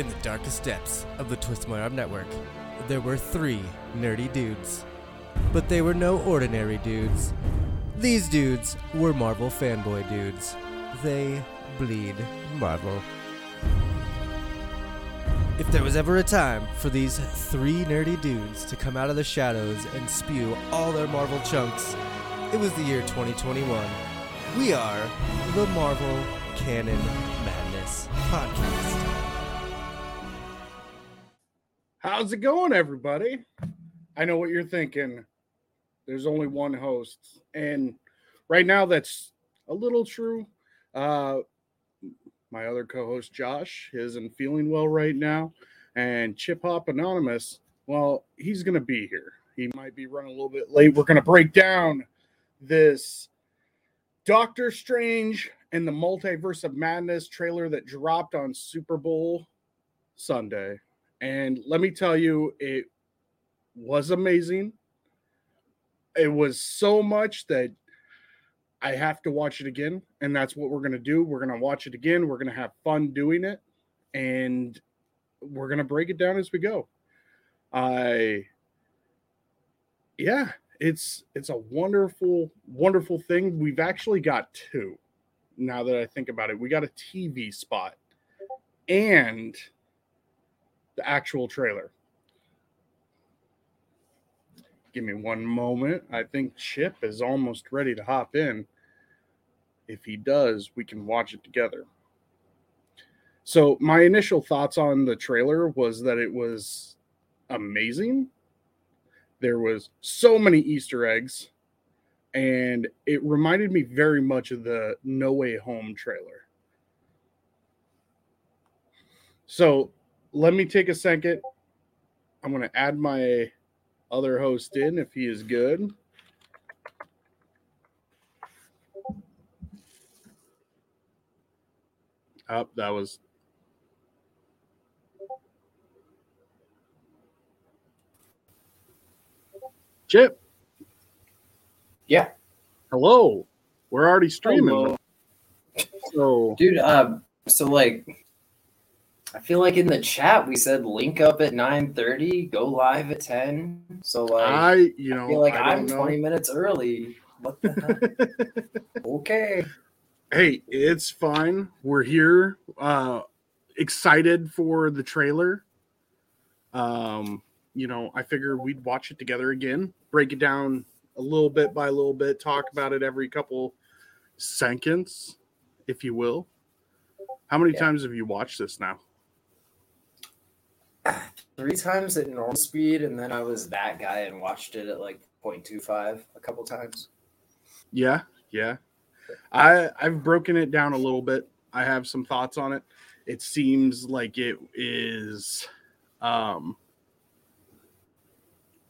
[0.00, 2.26] In the darkest depths of the Twist My Arm Network,
[2.88, 3.60] there were three
[3.98, 4.86] nerdy dudes.
[5.52, 7.34] But they were no ordinary dudes.
[7.98, 10.56] These dudes were Marvel fanboy dudes.
[11.02, 11.44] They
[11.76, 12.14] bleed
[12.54, 12.98] Marvel.
[15.58, 19.16] If there was ever a time for these three nerdy dudes to come out of
[19.16, 21.94] the shadows and spew all their Marvel chunks,
[22.54, 23.86] it was the year 2021.
[24.56, 25.10] We are
[25.54, 26.24] the Marvel
[26.56, 26.96] Canon
[27.44, 28.89] Madness Podcast.
[32.20, 33.46] How's it going, everybody?
[34.14, 35.24] I know what you're thinking.
[36.06, 37.94] There's only one host, and
[38.46, 39.32] right now that's
[39.68, 40.46] a little true.
[40.92, 41.38] Uh,
[42.50, 45.54] my other co-host Josh isn't feeling well right now,
[45.96, 49.32] and Chip Hop Anonymous, well, he's gonna be here.
[49.56, 50.92] He might be running a little bit late.
[50.92, 52.04] We're gonna break down
[52.60, 53.30] this
[54.26, 59.46] Doctor Strange and the Multiverse of Madness trailer that dropped on Super Bowl
[60.16, 60.80] Sunday.
[61.20, 62.86] And let me tell you, it
[63.74, 64.72] was amazing.
[66.16, 67.72] It was so much that
[68.82, 70.02] I have to watch it again.
[70.20, 71.22] And that's what we're going to do.
[71.22, 72.26] We're going to watch it again.
[72.26, 73.60] We're going to have fun doing it.
[74.14, 74.80] And
[75.40, 76.88] we're going to break it down as we go.
[77.72, 78.46] I,
[80.18, 84.98] yeah, it's it's a wonderful wonderful thing we've actually got two
[85.58, 87.94] now that i think about it we got a tv spot
[88.88, 89.54] and
[91.00, 91.90] the actual trailer.
[94.92, 96.02] Give me one moment.
[96.12, 98.66] I think chip is almost ready to hop in.
[99.88, 101.86] If he does we can watch it together.
[103.44, 106.96] So my initial thoughts on the trailer was that it was
[107.48, 108.28] amazing.
[109.40, 111.48] There was so many easter eggs
[112.34, 116.46] and it reminded me very much of the no way home trailer.
[119.46, 119.90] So
[120.32, 121.40] let me take a second
[122.42, 123.50] i'm going to add my
[124.10, 125.92] other host in if he is good
[132.48, 133.20] up oh, that was
[140.10, 140.40] Chip.
[142.08, 142.30] Yeah.
[142.90, 143.46] Hello.
[143.90, 144.74] We're already streaming.
[144.74, 144.96] Hello.
[146.12, 148.26] So, Dude, um, so like
[149.34, 153.20] I feel like in the chat we said link up at 9:30, go live at
[153.20, 154.00] 10.
[154.02, 155.96] So like I, you know, I feel like I know.
[155.96, 157.16] 20 minutes early.
[157.40, 159.04] What the heck?
[159.04, 159.64] okay.
[160.32, 161.68] hey, it's fine.
[161.82, 162.58] We're here.
[162.78, 163.22] Uh
[163.76, 165.64] excited for the trailer.
[166.74, 167.42] Um,
[167.74, 170.84] you know, I figure we'd watch it together again, break it down
[171.16, 173.74] a little bit by a little bit, talk about it every couple
[174.36, 175.36] seconds,
[175.88, 176.46] if you will.
[177.46, 177.80] How many Yeah.
[177.80, 179.00] times have you watched this now?
[181.56, 185.00] Three times at normal speed, and then I was that guy and watched it at
[185.00, 187.08] like 0.25 a couple times.
[187.92, 188.76] Yeah, yeah.
[189.52, 191.48] I I've broken it down a little bit.
[191.72, 192.82] I have some thoughts on it.
[193.26, 195.68] It seems like it is
[196.20, 196.76] um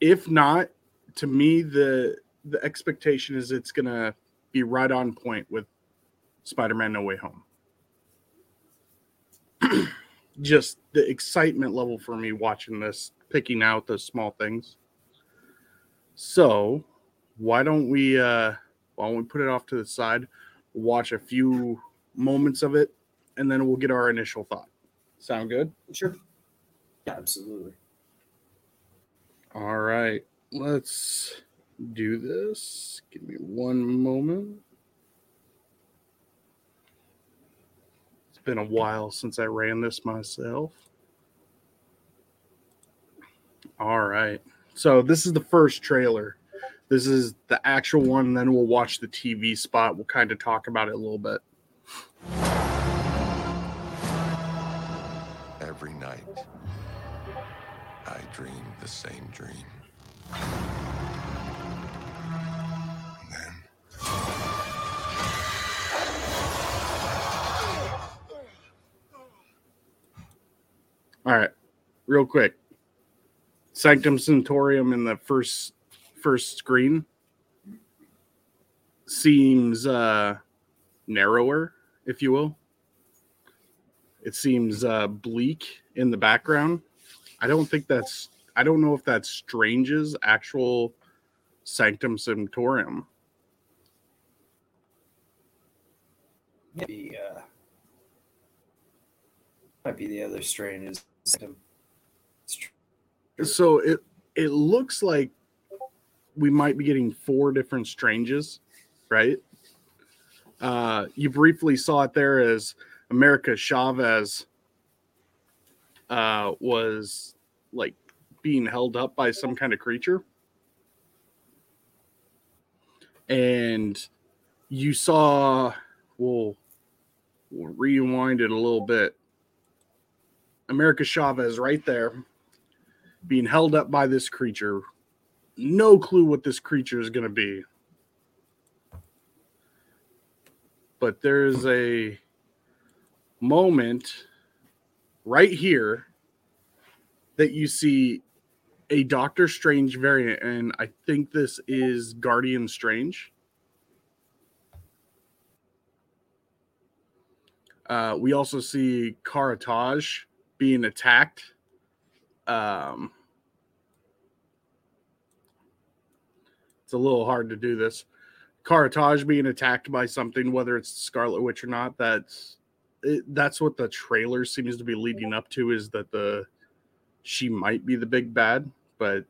[0.00, 0.68] if not
[1.16, 4.14] to me the the expectation is it's going to
[4.52, 5.66] be right on point with
[6.44, 7.42] Spider-Man No Way Home.
[10.40, 14.76] Just the excitement level for me watching this, picking out the small things.
[16.14, 16.84] So,
[17.36, 18.52] why don't we uh
[18.96, 20.28] why don't we put it off to the side,
[20.74, 21.80] watch a few
[22.14, 22.92] moments of it,
[23.36, 24.68] and then we'll get our initial thought.
[25.18, 25.72] Sound good?
[25.92, 26.16] Sure.
[27.06, 27.72] Yeah, absolutely.
[29.54, 31.42] All right, let's
[31.92, 33.02] do this.
[33.10, 34.58] Give me one moment.
[38.44, 40.72] Been a while since I ran this myself.
[43.78, 44.40] All right.
[44.74, 46.36] So this is the first trailer.
[46.88, 49.94] This is the actual one, then we'll watch the TV spot.
[49.96, 51.40] We'll kind of talk about it a little bit.
[55.60, 56.24] Every night,
[58.06, 59.54] I dream the same dream.
[71.30, 71.50] All right,
[72.08, 72.56] real quick.
[73.72, 75.74] Sanctum Sanctorum in the first
[76.20, 77.04] first screen
[79.06, 80.38] seems uh
[81.06, 81.74] narrower,
[82.04, 82.58] if you will.
[84.24, 86.82] It seems uh bleak in the background.
[87.38, 90.92] I don't think that's I don't know if that's Strange's actual
[91.62, 93.06] Sanctum Sanctorum.
[96.74, 97.42] Maybe uh
[99.84, 100.92] Might be the other strain
[103.42, 104.00] So it
[104.36, 105.30] it looks like
[106.36, 108.60] we might be getting four different stranges,
[109.08, 109.38] right?
[110.60, 112.74] Uh, you briefly saw it there as
[113.10, 114.46] America Chavez
[116.08, 117.34] uh, was
[117.72, 117.94] like
[118.42, 120.22] being held up by some kind of creature.
[123.28, 123.98] And
[124.68, 125.72] you saw,
[126.18, 126.56] we'll,
[127.50, 129.16] we'll rewind it a little bit.
[130.70, 132.24] America Chavez right there
[133.26, 134.80] being held up by this creature.
[135.56, 137.62] No clue what this creature is going to be.
[141.00, 142.18] But there's a
[143.40, 144.26] moment
[145.24, 146.06] right here
[147.36, 148.22] that you see
[148.90, 153.32] a Doctor Strange variant, and I think this is Guardian Strange.
[157.88, 160.20] Uh, we also see Kamar-Taj
[160.60, 161.42] being attacked.
[162.46, 163.10] Um,
[166.84, 168.04] it's a little hard to do this.
[168.62, 172.58] Kamar-Taj being attacked by something, whether it's Scarlet Witch or not, that's
[173.02, 176.44] it, that's what the trailer seems to be leading up to is that the
[177.22, 179.24] she might be the big bad, but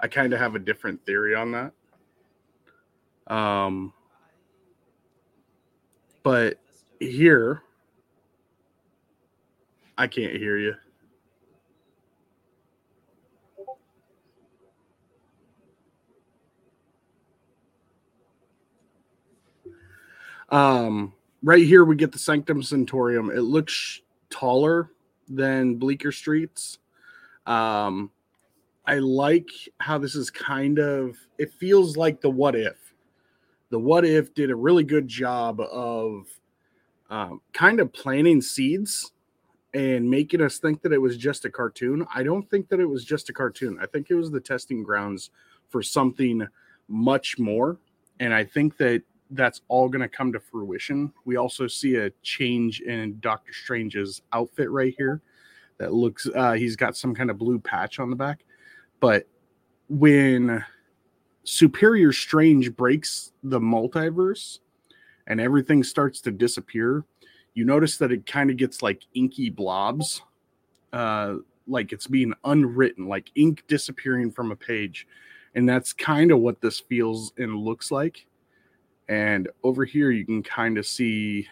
[0.00, 1.72] I kind of have a different theory on that.
[3.32, 3.92] Um,
[6.24, 6.58] but
[6.98, 7.62] here,
[9.96, 10.74] I can't hear you.
[20.50, 21.12] Um,
[21.42, 23.30] right here we get the Sanctum Sanctorum.
[23.30, 24.90] It looks taller
[25.28, 26.78] than Bleecker Streets.
[27.46, 28.10] Um,
[28.86, 29.48] I like
[29.78, 31.16] how this is kind of.
[31.38, 32.76] It feels like the What If.
[33.70, 36.26] The What If did a really good job of
[37.10, 39.12] um, kind of planting seeds
[39.74, 42.06] and making us think that it was just a cartoon.
[42.14, 43.76] I don't think that it was just a cartoon.
[43.80, 45.30] I think it was the testing grounds
[45.68, 46.46] for something
[46.88, 47.78] much more.
[48.20, 51.12] And I think that that's all going to come to fruition.
[51.24, 55.20] We also see a change in Doctor Strange's outfit right here
[55.78, 58.44] that looks, uh, he's got some kind of blue patch on the back.
[59.00, 59.26] But
[59.88, 60.64] when
[61.42, 64.60] Superior Strange breaks the multiverse
[65.26, 67.04] and everything starts to disappear,
[67.54, 70.22] you notice that it kind of gets like inky blobs,
[70.92, 71.36] uh,
[71.66, 75.06] like it's being unwritten, like ink disappearing from a page.
[75.54, 78.26] And that's kind of what this feels and looks like.
[79.08, 81.48] And over here, you can kind of see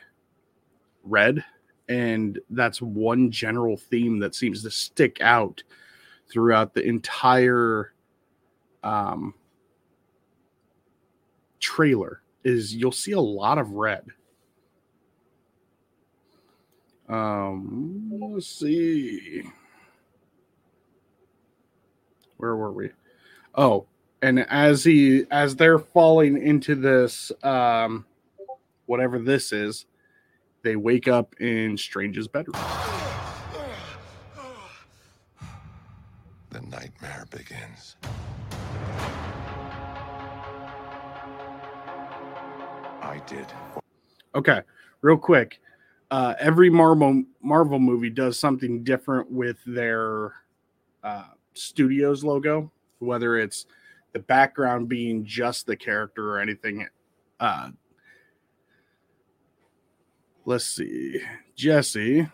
[1.04, 1.44] red.
[1.88, 5.62] And that's one general theme that seems to stick out
[6.30, 7.92] throughout the entire
[8.82, 9.34] um,
[11.60, 14.06] trailer is you'll see a lot of red.
[17.12, 19.42] Um, let's see.
[22.38, 22.88] Where were we?
[23.54, 23.84] Oh,
[24.22, 28.06] and as he as they're falling into this um
[28.86, 29.84] whatever this is,
[30.62, 32.56] they wake up in Strange's bedroom.
[36.48, 37.96] The nightmare begins.
[43.02, 43.46] I did.
[44.34, 44.62] Okay,
[45.02, 45.60] real quick.
[46.12, 50.34] Uh, every Marvel Marvel movie does something different with their
[51.02, 53.64] uh, studios logo, whether it's
[54.12, 56.86] the background being just the character or anything.
[57.40, 57.70] Uh,
[60.44, 61.18] let's see,
[61.56, 62.28] Jesse.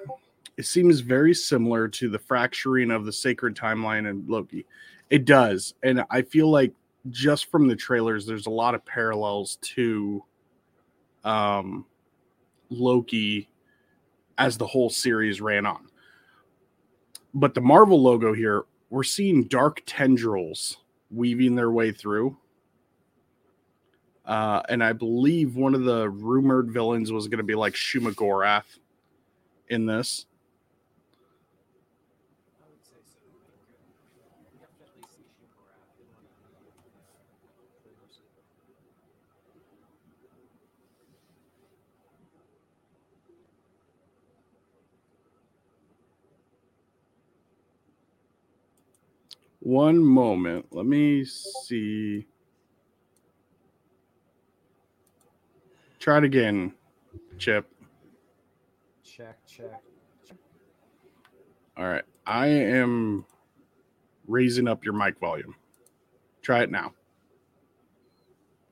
[0.57, 4.67] It seems very similar to the fracturing of the sacred timeline and Loki.
[5.09, 6.75] It does, and I feel like
[7.11, 10.25] just from the trailers, there's a lot of parallels to
[11.23, 11.87] um,
[12.71, 13.49] Loki
[14.39, 15.89] as the whole series ran on.
[17.35, 20.79] But the Marvel logo here, we're seeing dark tendrils
[21.11, 22.37] weaving their way through.
[24.25, 28.15] Uh, and I believe one of the rumored villains was going to be like Shuma
[28.15, 28.79] Gorath
[29.69, 30.27] in this.
[49.69, 50.65] One moment.
[50.71, 52.27] Let me see.
[55.99, 56.73] Try it again,
[57.37, 57.71] Chip.
[59.05, 59.83] Check, check.
[61.77, 62.05] All right.
[62.27, 63.27] I am
[64.27, 65.55] raising up your mic volume.
[66.41, 66.95] Try it now.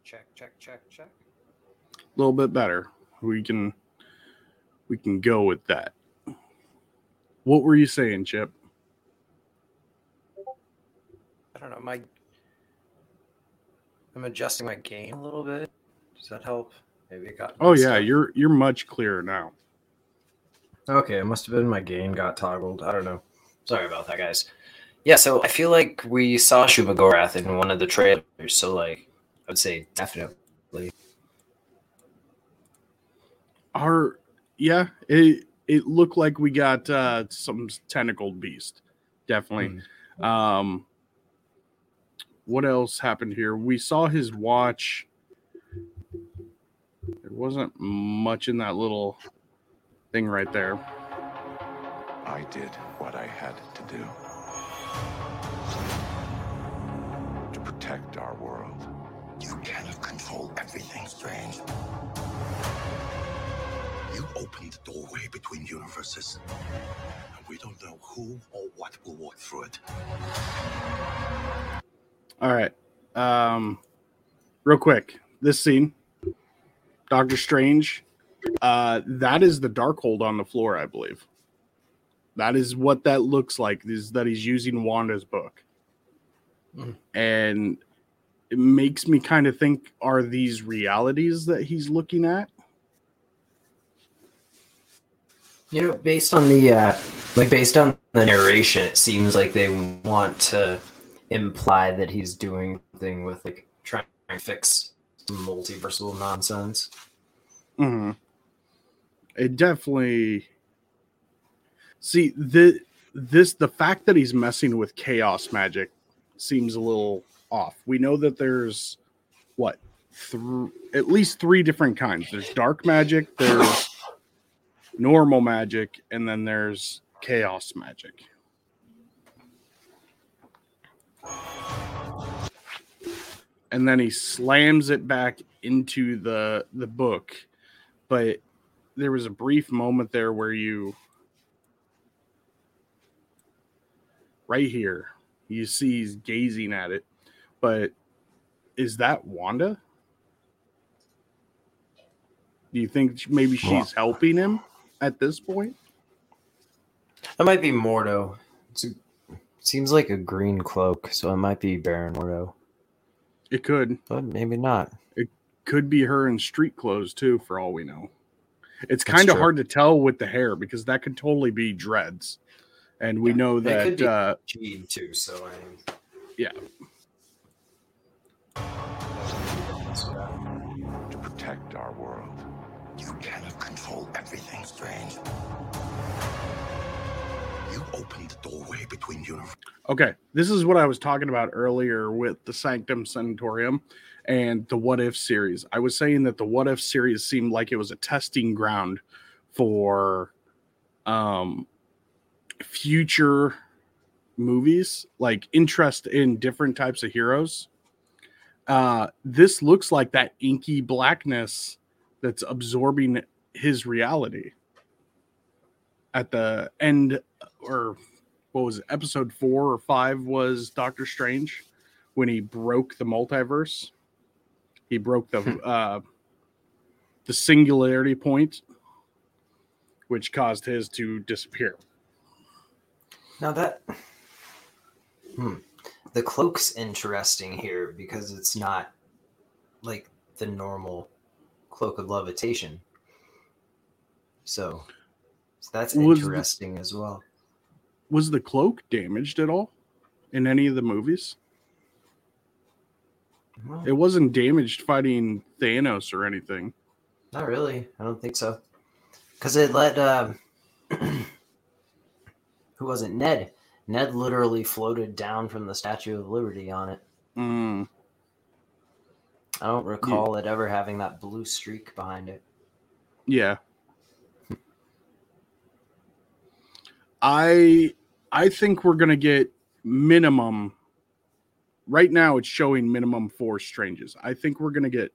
[0.03, 1.11] Check, check, check, check.
[1.99, 2.87] A little bit better.
[3.21, 3.75] We can
[4.89, 5.93] we can go with that.
[7.45, 8.51] What were you saying, Chip?
[11.57, 11.81] I don't know.
[11.81, 12.01] My
[14.15, 15.71] I'm adjusting my game a little bit.
[16.19, 16.73] Does that help?
[17.11, 17.55] Maybe it got.
[17.61, 18.05] Oh yeah, up.
[18.05, 19.53] you're you're much clearer now.
[20.89, 22.83] Okay, it must have been my gain got toggled.
[22.83, 23.23] I don't know.
[23.65, 24.47] Sorry about that, guys.
[25.05, 28.25] Yeah, so I feel like we saw Shuma Gorath in one of the trailers.
[28.49, 29.09] So like,
[29.47, 30.91] I would say definitely.
[33.75, 34.19] Our
[34.57, 38.83] yeah, it it looked like we got uh some tentacled beast.
[39.27, 39.83] Definitely.
[40.21, 40.87] Um
[42.47, 43.57] what else happened here?
[43.57, 45.07] We saw his watch.
[47.23, 49.19] There wasn't much in that little
[50.13, 50.75] thing right there.
[52.25, 54.05] I did what I had to do.
[57.53, 58.87] To protect our world.
[59.41, 61.57] You cannot control everything strange.
[64.15, 69.37] You opened the doorway between universes, and we don't know who or what will walk
[69.37, 69.79] through it.
[72.41, 72.73] All right.
[73.15, 73.79] Um
[74.65, 75.19] real quick.
[75.41, 75.95] This scene
[77.11, 78.05] Doctor Strange
[78.63, 81.27] uh that is the Darkhold on the floor, I believe.
[82.37, 85.65] That is what that looks like is that he's using Wanda's book.
[86.77, 86.97] Mhm.
[87.15, 87.79] And
[88.51, 92.49] it makes me kind of think are these realities that he's looking at?
[95.71, 96.97] You know, based on the uh,
[97.35, 99.69] like based on the narration, it seems like they
[100.05, 100.79] want to
[101.31, 104.93] imply that he's doing thing with like trying to fix
[105.27, 106.91] multiversal nonsense.
[107.77, 108.13] hmm
[109.37, 110.49] It definitely.
[112.01, 112.81] See the
[113.15, 115.91] this the fact that he's messing with chaos magic
[116.37, 117.75] seems a little off.
[117.87, 118.99] We know that there's
[119.57, 119.79] what
[120.31, 120.43] th-
[120.95, 122.31] at least three different kinds.
[122.31, 123.89] There's dark magic, there's
[124.99, 128.23] normal magic, and then there's chaos magic.
[133.73, 137.35] And then he slams it back into the the book.
[138.09, 138.39] But
[138.97, 140.95] there was a brief moment there where you
[144.49, 145.09] right here
[145.49, 147.05] you see he's gazing at it.
[147.61, 147.93] But
[148.77, 149.79] is that wanda?
[152.73, 154.61] Do you think maybe she's helping him
[155.01, 155.77] at this point?
[157.37, 158.37] That might be Mordo.
[158.71, 158.89] It's a,
[159.67, 162.53] seems like a green cloak, so it might be Baron Mordo,
[163.51, 164.93] it could but maybe not.
[165.17, 165.29] It
[165.65, 168.11] could be her in street clothes too for all we know
[168.89, 172.39] it's kind of hard to tell with the hair because that could totally be dreads
[173.01, 175.79] and we know That could be- uh Gene too, so I mean,
[176.37, 176.51] yeah
[181.11, 182.29] To protect our world.
[182.99, 185.17] You cannot control everything strange.
[188.67, 189.57] Doorway between universes.
[189.89, 193.81] Okay, this is what I was talking about earlier with the Sanctum Sanctorum
[194.27, 195.65] and the What If series.
[195.73, 199.01] I was saying that the What If series seemed like it was a testing ground
[199.53, 200.33] for
[201.07, 201.67] um
[202.63, 203.55] future
[204.37, 207.69] movies, like interest in different types of heroes.
[208.67, 211.79] Uh this looks like that inky blackness
[212.23, 213.23] that's absorbing
[213.55, 214.51] his reality
[216.15, 217.21] at the end
[217.61, 217.97] or
[218.57, 221.65] what was it, episode four or five was Doctor Strange
[222.15, 223.91] when he broke the multiverse.
[224.89, 226.01] He broke the uh
[227.27, 228.63] the singularity point,
[230.09, 231.77] which caused his to disappear.
[233.43, 233.83] Now that
[235.35, 235.57] hmm.
[236.15, 238.91] the cloak's interesting here because it's not
[239.83, 240.09] like
[240.39, 241.11] the normal
[241.69, 242.81] cloak of levitation.
[244.45, 244.83] So,
[245.61, 247.23] so that's Was the- interesting as well.
[248.11, 249.71] Was the cloak damaged at all
[250.33, 251.37] in any of the movies?
[253.67, 256.73] Well, It wasn't damaged fighting Thanos or anything.
[257.33, 257.89] not really.
[257.99, 258.61] I don't think so.
[259.35, 260.39] Because it let um,
[262.77, 263.11] who was it?
[263.11, 263.53] Ned.
[263.89, 267.01] Ned literally floated down from the Statue of Liberty on it.
[267.37, 267.89] Mm,
[269.61, 272.43] I don't recall it ever having that blue streak behind it.
[273.27, 273.57] yeah.
[277.29, 277.93] I
[278.31, 279.51] I think we're gonna get
[279.83, 280.75] minimum.
[281.89, 284.17] Right now, it's showing minimum four stranges.
[284.23, 285.13] I think we're gonna get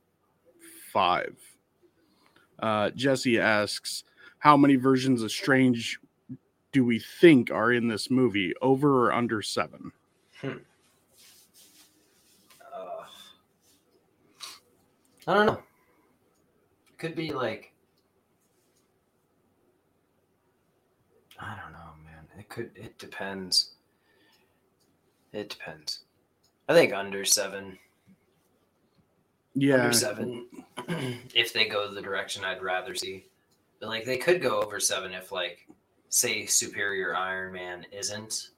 [0.92, 1.38] five.
[2.60, 4.04] Uh, Jesse asks,
[4.40, 6.02] "How many versions of Strange
[6.74, 8.54] do we think are in this movie?
[8.62, 9.94] Over or under seven?
[10.44, 10.50] Uh,
[15.28, 15.64] I don't know.
[16.98, 17.72] Could be like
[21.40, 21.81] I don't know,
[22.52, 22.72] could.
[22.76, 23.72] It depends.
[25.34, 26.00] It depends.
[26.70, 27.78] I think under seven.
[29.56, 30.48] Yeah, Under seven.
[31.36, 33.26] if they go the direction I'd rather see,
[33.80, 35.68] but like they could go over seven if like,
[36.10, 38.50] say, Superior Iron Man isn't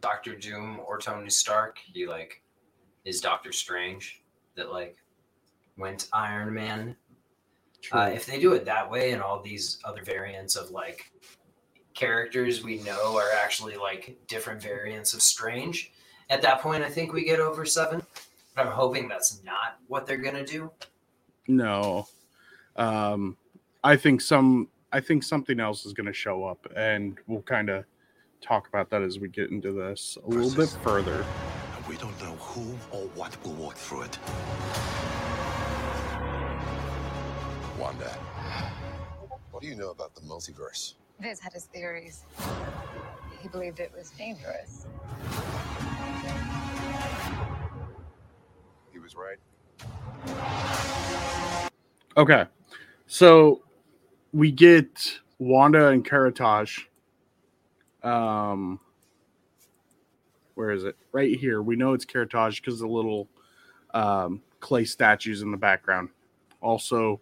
[0.00, 1.78] Doctor Doom or Tony Stark.
[1.92, 2.42] He like
[3.04, 4.22] is Doctor Strange
[4.56, 4.96] that like
[5.76, 6.96] went Iron Man
[7.92, 11.10] uh, if they do it that way and all these other variants of like
[11.96, 15.92] characters we know are actually like different variants of Strange,
[16.30, 18.02] at that point I think we get over seven.
[18.54, 20.70] But I'm hoping that's not what they're gonna do.
[21.48, 22.06] No.
[22.76, 23.36] Um
[23.82, 27.68] I think some I think something else is going to show up and we'll kind
[27.68, 27.84] of
[28.40, 31.24] talk about that as we get into this a little bit further.
[31.76, 34.18] And we don't know who or what will walk through it.
[37.78, 38.08] Wanda,
[39.50, 40.94] what do you know about the multiverse?
[41.20, 42.24] Viz had his theories.
[43.40, 44.86] He believed it was dangerous.
[48.92, 49.38] He was right.
[52.16, 52.44] Okay.
[53.06, 53.62] So
[54.32, 56.80] we get Wanda and Kamar-Taj.
[58.02, 58.80] Um
[60.54, 60.96] where is it?
[61.12, 61.60] Right here.
[61.60, 63.28] We know it's Kamar-Taj because the little
[63.94, 66.10] um clay statues in the background.
[66.60, 67.20] Also,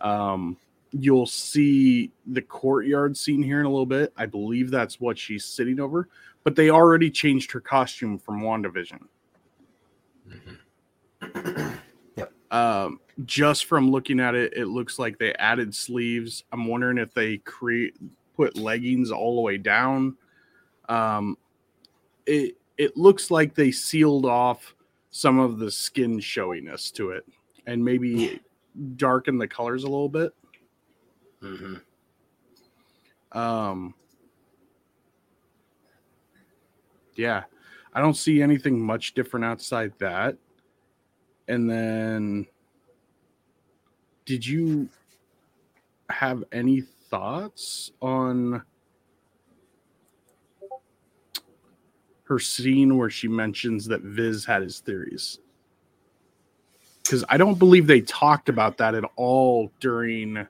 [0.00, 0.56] um
[0.92, 4.12] you'll see the courtyard scene here in a little bit.
[4.16, 6.08] I believe that's what she's sitting over,
[6.44, 9.06] but they already changed her costume from WandaVision.
[12.16, 16.44] yep um, just from looking at it, it looks like they added sleeves.
[16.52, 17.96] I'm wondering if they create
[18.36, 20.16] put leggings all the way down.
[20.88, 21.36] Um,
[22.26, 24.74] it it looks like they sealed off
[25.10, 27.24] some of the skin showiness to it,
[27.66, 28.40] and maybe
[28.96, 30.32] darken the colors a little bit.
[31.42, 31.76] Mm-hmm.
[33.38, 33.94] Um,
[37.14, 37.44] yeah,
[37.92, 40.36] I don't see anything much different outside that.
[41.48, 42.46] And then,
[44.24, 44.88] did you
[46.10, 48.62] have any thoughts on
[52.24, 55.38] her scene where she mentions that Viz had his theories?
[57.02, 60.46] Because I don't believe they talked about that at all during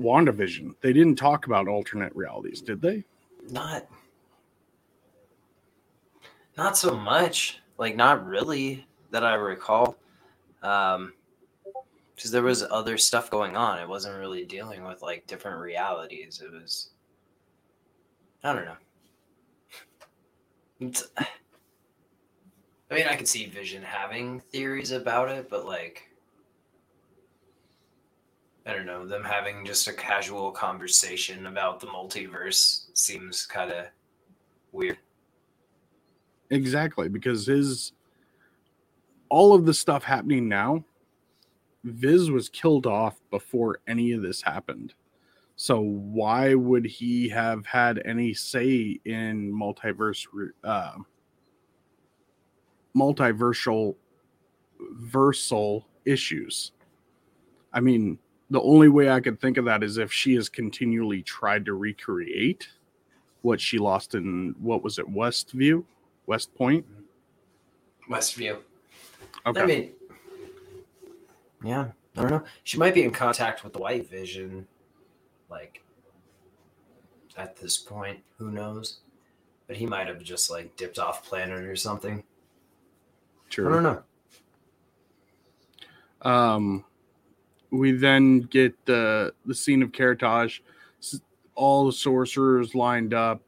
[0.00, 0.74] WandaVision.
[0.80, 3.04] They didn't talk about alternate realities, did they?
[3.50, 3.86] Not
[6.56, 7.60] not so much.
[7.78, 9.96] Like not really that I recall.
[10.62, 11.12] Um
[12.14, 13.78] because there was other stuff going on.
[13.78, 16.42] It wasn't really dealing with like different realities.
[16.44, 16.90] It was
[18.42, 18.76] I don't know.
[20.78, 26.08] It's, I mean, I could see Vision having theories about it, but like
[28.66, 33.86] I don't know, them having just a casual conversation about the multiverse seems kind of
[34.72, 34.98] weird.
[36.50, 37.92] Exactly, because his
[39.28, 40.84] all of the stuff happening now,
[41.84, 44.94] Viz was killed off before any of this happened.
[45.54, 50.26] So why would he have had any say in multiverse
[50.64, 50.96] uh,
[52.96, 53.94] multiversal
[55.00, 56.72] versal issues?
[57.72, 58.18] I mean,
[58.50, 61.74] the only way I could think of that is if she has continually tried to
[61.74, 62.68] recreate
[63.42, 65.84] what she lost in what was it, Westview,
[66.26, 66.84] West Point.
[68.10, 68.58] Westview.
[69.46, 69.60] Okay.
[69.60, 69.92] I mean,
[71.64, 72.44] yeah, I don't know.
[72.64, 74.66] She might be in contact with the White Vision,
[75.50, 75.82] like
[77.36, 78.20] at this point.
[78.38, 78.98] Who knows?
[79.66, 82.22] But he might have just like dipped off planet or something.
[83.50, 83.68] True.
[83.68, 83.82] I don't
[86.22, 86.30] know.
[86.30, 86.84] Um,
[87.70, 90.60] we then get the the scene of Kamar-Taj,
[91.54, 93.40] all the sorcerers lined up,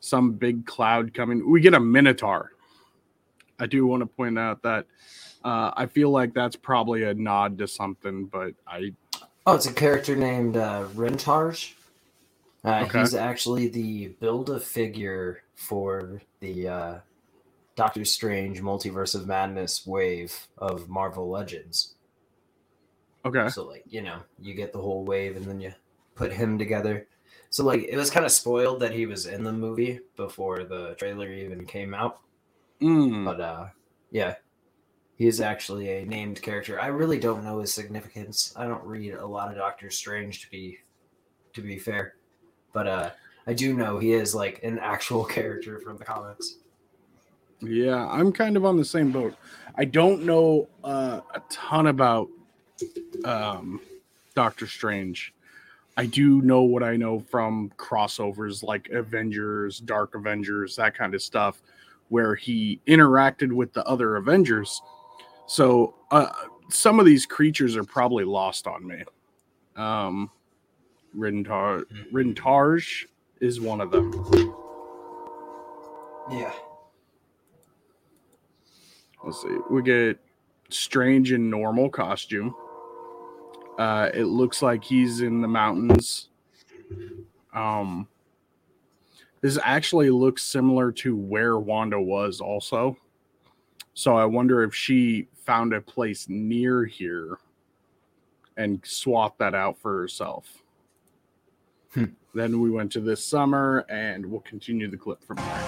[0.00, 1.48] some big cloud coming.
[1.48, 2.52] We get a minotaur.
[3.58, 4.86] I do want to point out that
[5.44, 8.92] uh, I feel like that's probably a nod to something, but I
[9.44, 11.74] Oh, it's a character named uh, Rentarge.
[12.64, 13.00] Uh, Okay.
[13.00, 16.94] He's actually the build a figure for the uh,
[17.74, 21.94] Doctor Strange Multiverse of Madness wave of Marvel Legends.
[23.24, 23.48] Okay.
[23.48, 25.72] So like, you know, you get the whole wave and then you
[26.14, 27.06] put him together.
[27.50, 30.94] So like it was kind of spoiled that he was in the movie before the
[30.98, 32.20] trailer even came out.
[32.80, 33.66] Mm, But uh
[34.10, 34.36] yeah.
[35.16, 36.80] He is actually a named character.
[36.80, 38.52] I really don't know his significance.
[38.56, 40.78] I don't read a lot of Doctor Strange to be
[41.52, 42.16] to be fair.
[42.72, 43.10] But uh
[43.46, 46.56] I do know he is like an actual character from the comics.
[47.60, 49.34] yeah, I'm kind of on the same boat.
[49.76, 52.28] I don't know uh, a ton about
[53.24, 53.80] um,
[54.34, 55.32] Doctor Strange,
[55.96, 61.22] I do know what I know from crossovers like Avengers, Dark Avengers, that kind of
[61.22, 61.62] stuff,
[62.08, 64.80] where he interacted with the other Avengers.
[65.46, 66.30] So uh,
[66.70, 69.02] some of these creatures are probably lost on me.
[69.76, 70.30] Um,
[71.16, 73.06] Rintar, Rintarge
[73.40, 74.12] is one of them.
[76.30, 76.52] Yeah.
[79.24, 79.56] Let's see.
[79.70, 80.18] We get
[80.70, 82.54] Strange in normal costume.
[83.78, 86.28] Uh, it looks like he's in the mountains.
[87.54, 88.06] Um,
[89.40, 92.96] this actually looks similar to where Wanda was, also.
[93.94, 97.38] So I wonder if she found a place near here
[98.56, 100.62] and swapped that out for herself.
[101.94, 102.04] Hmm.
[102.34, 105.64] Then we went to this summer, and we'll continue the clip from there.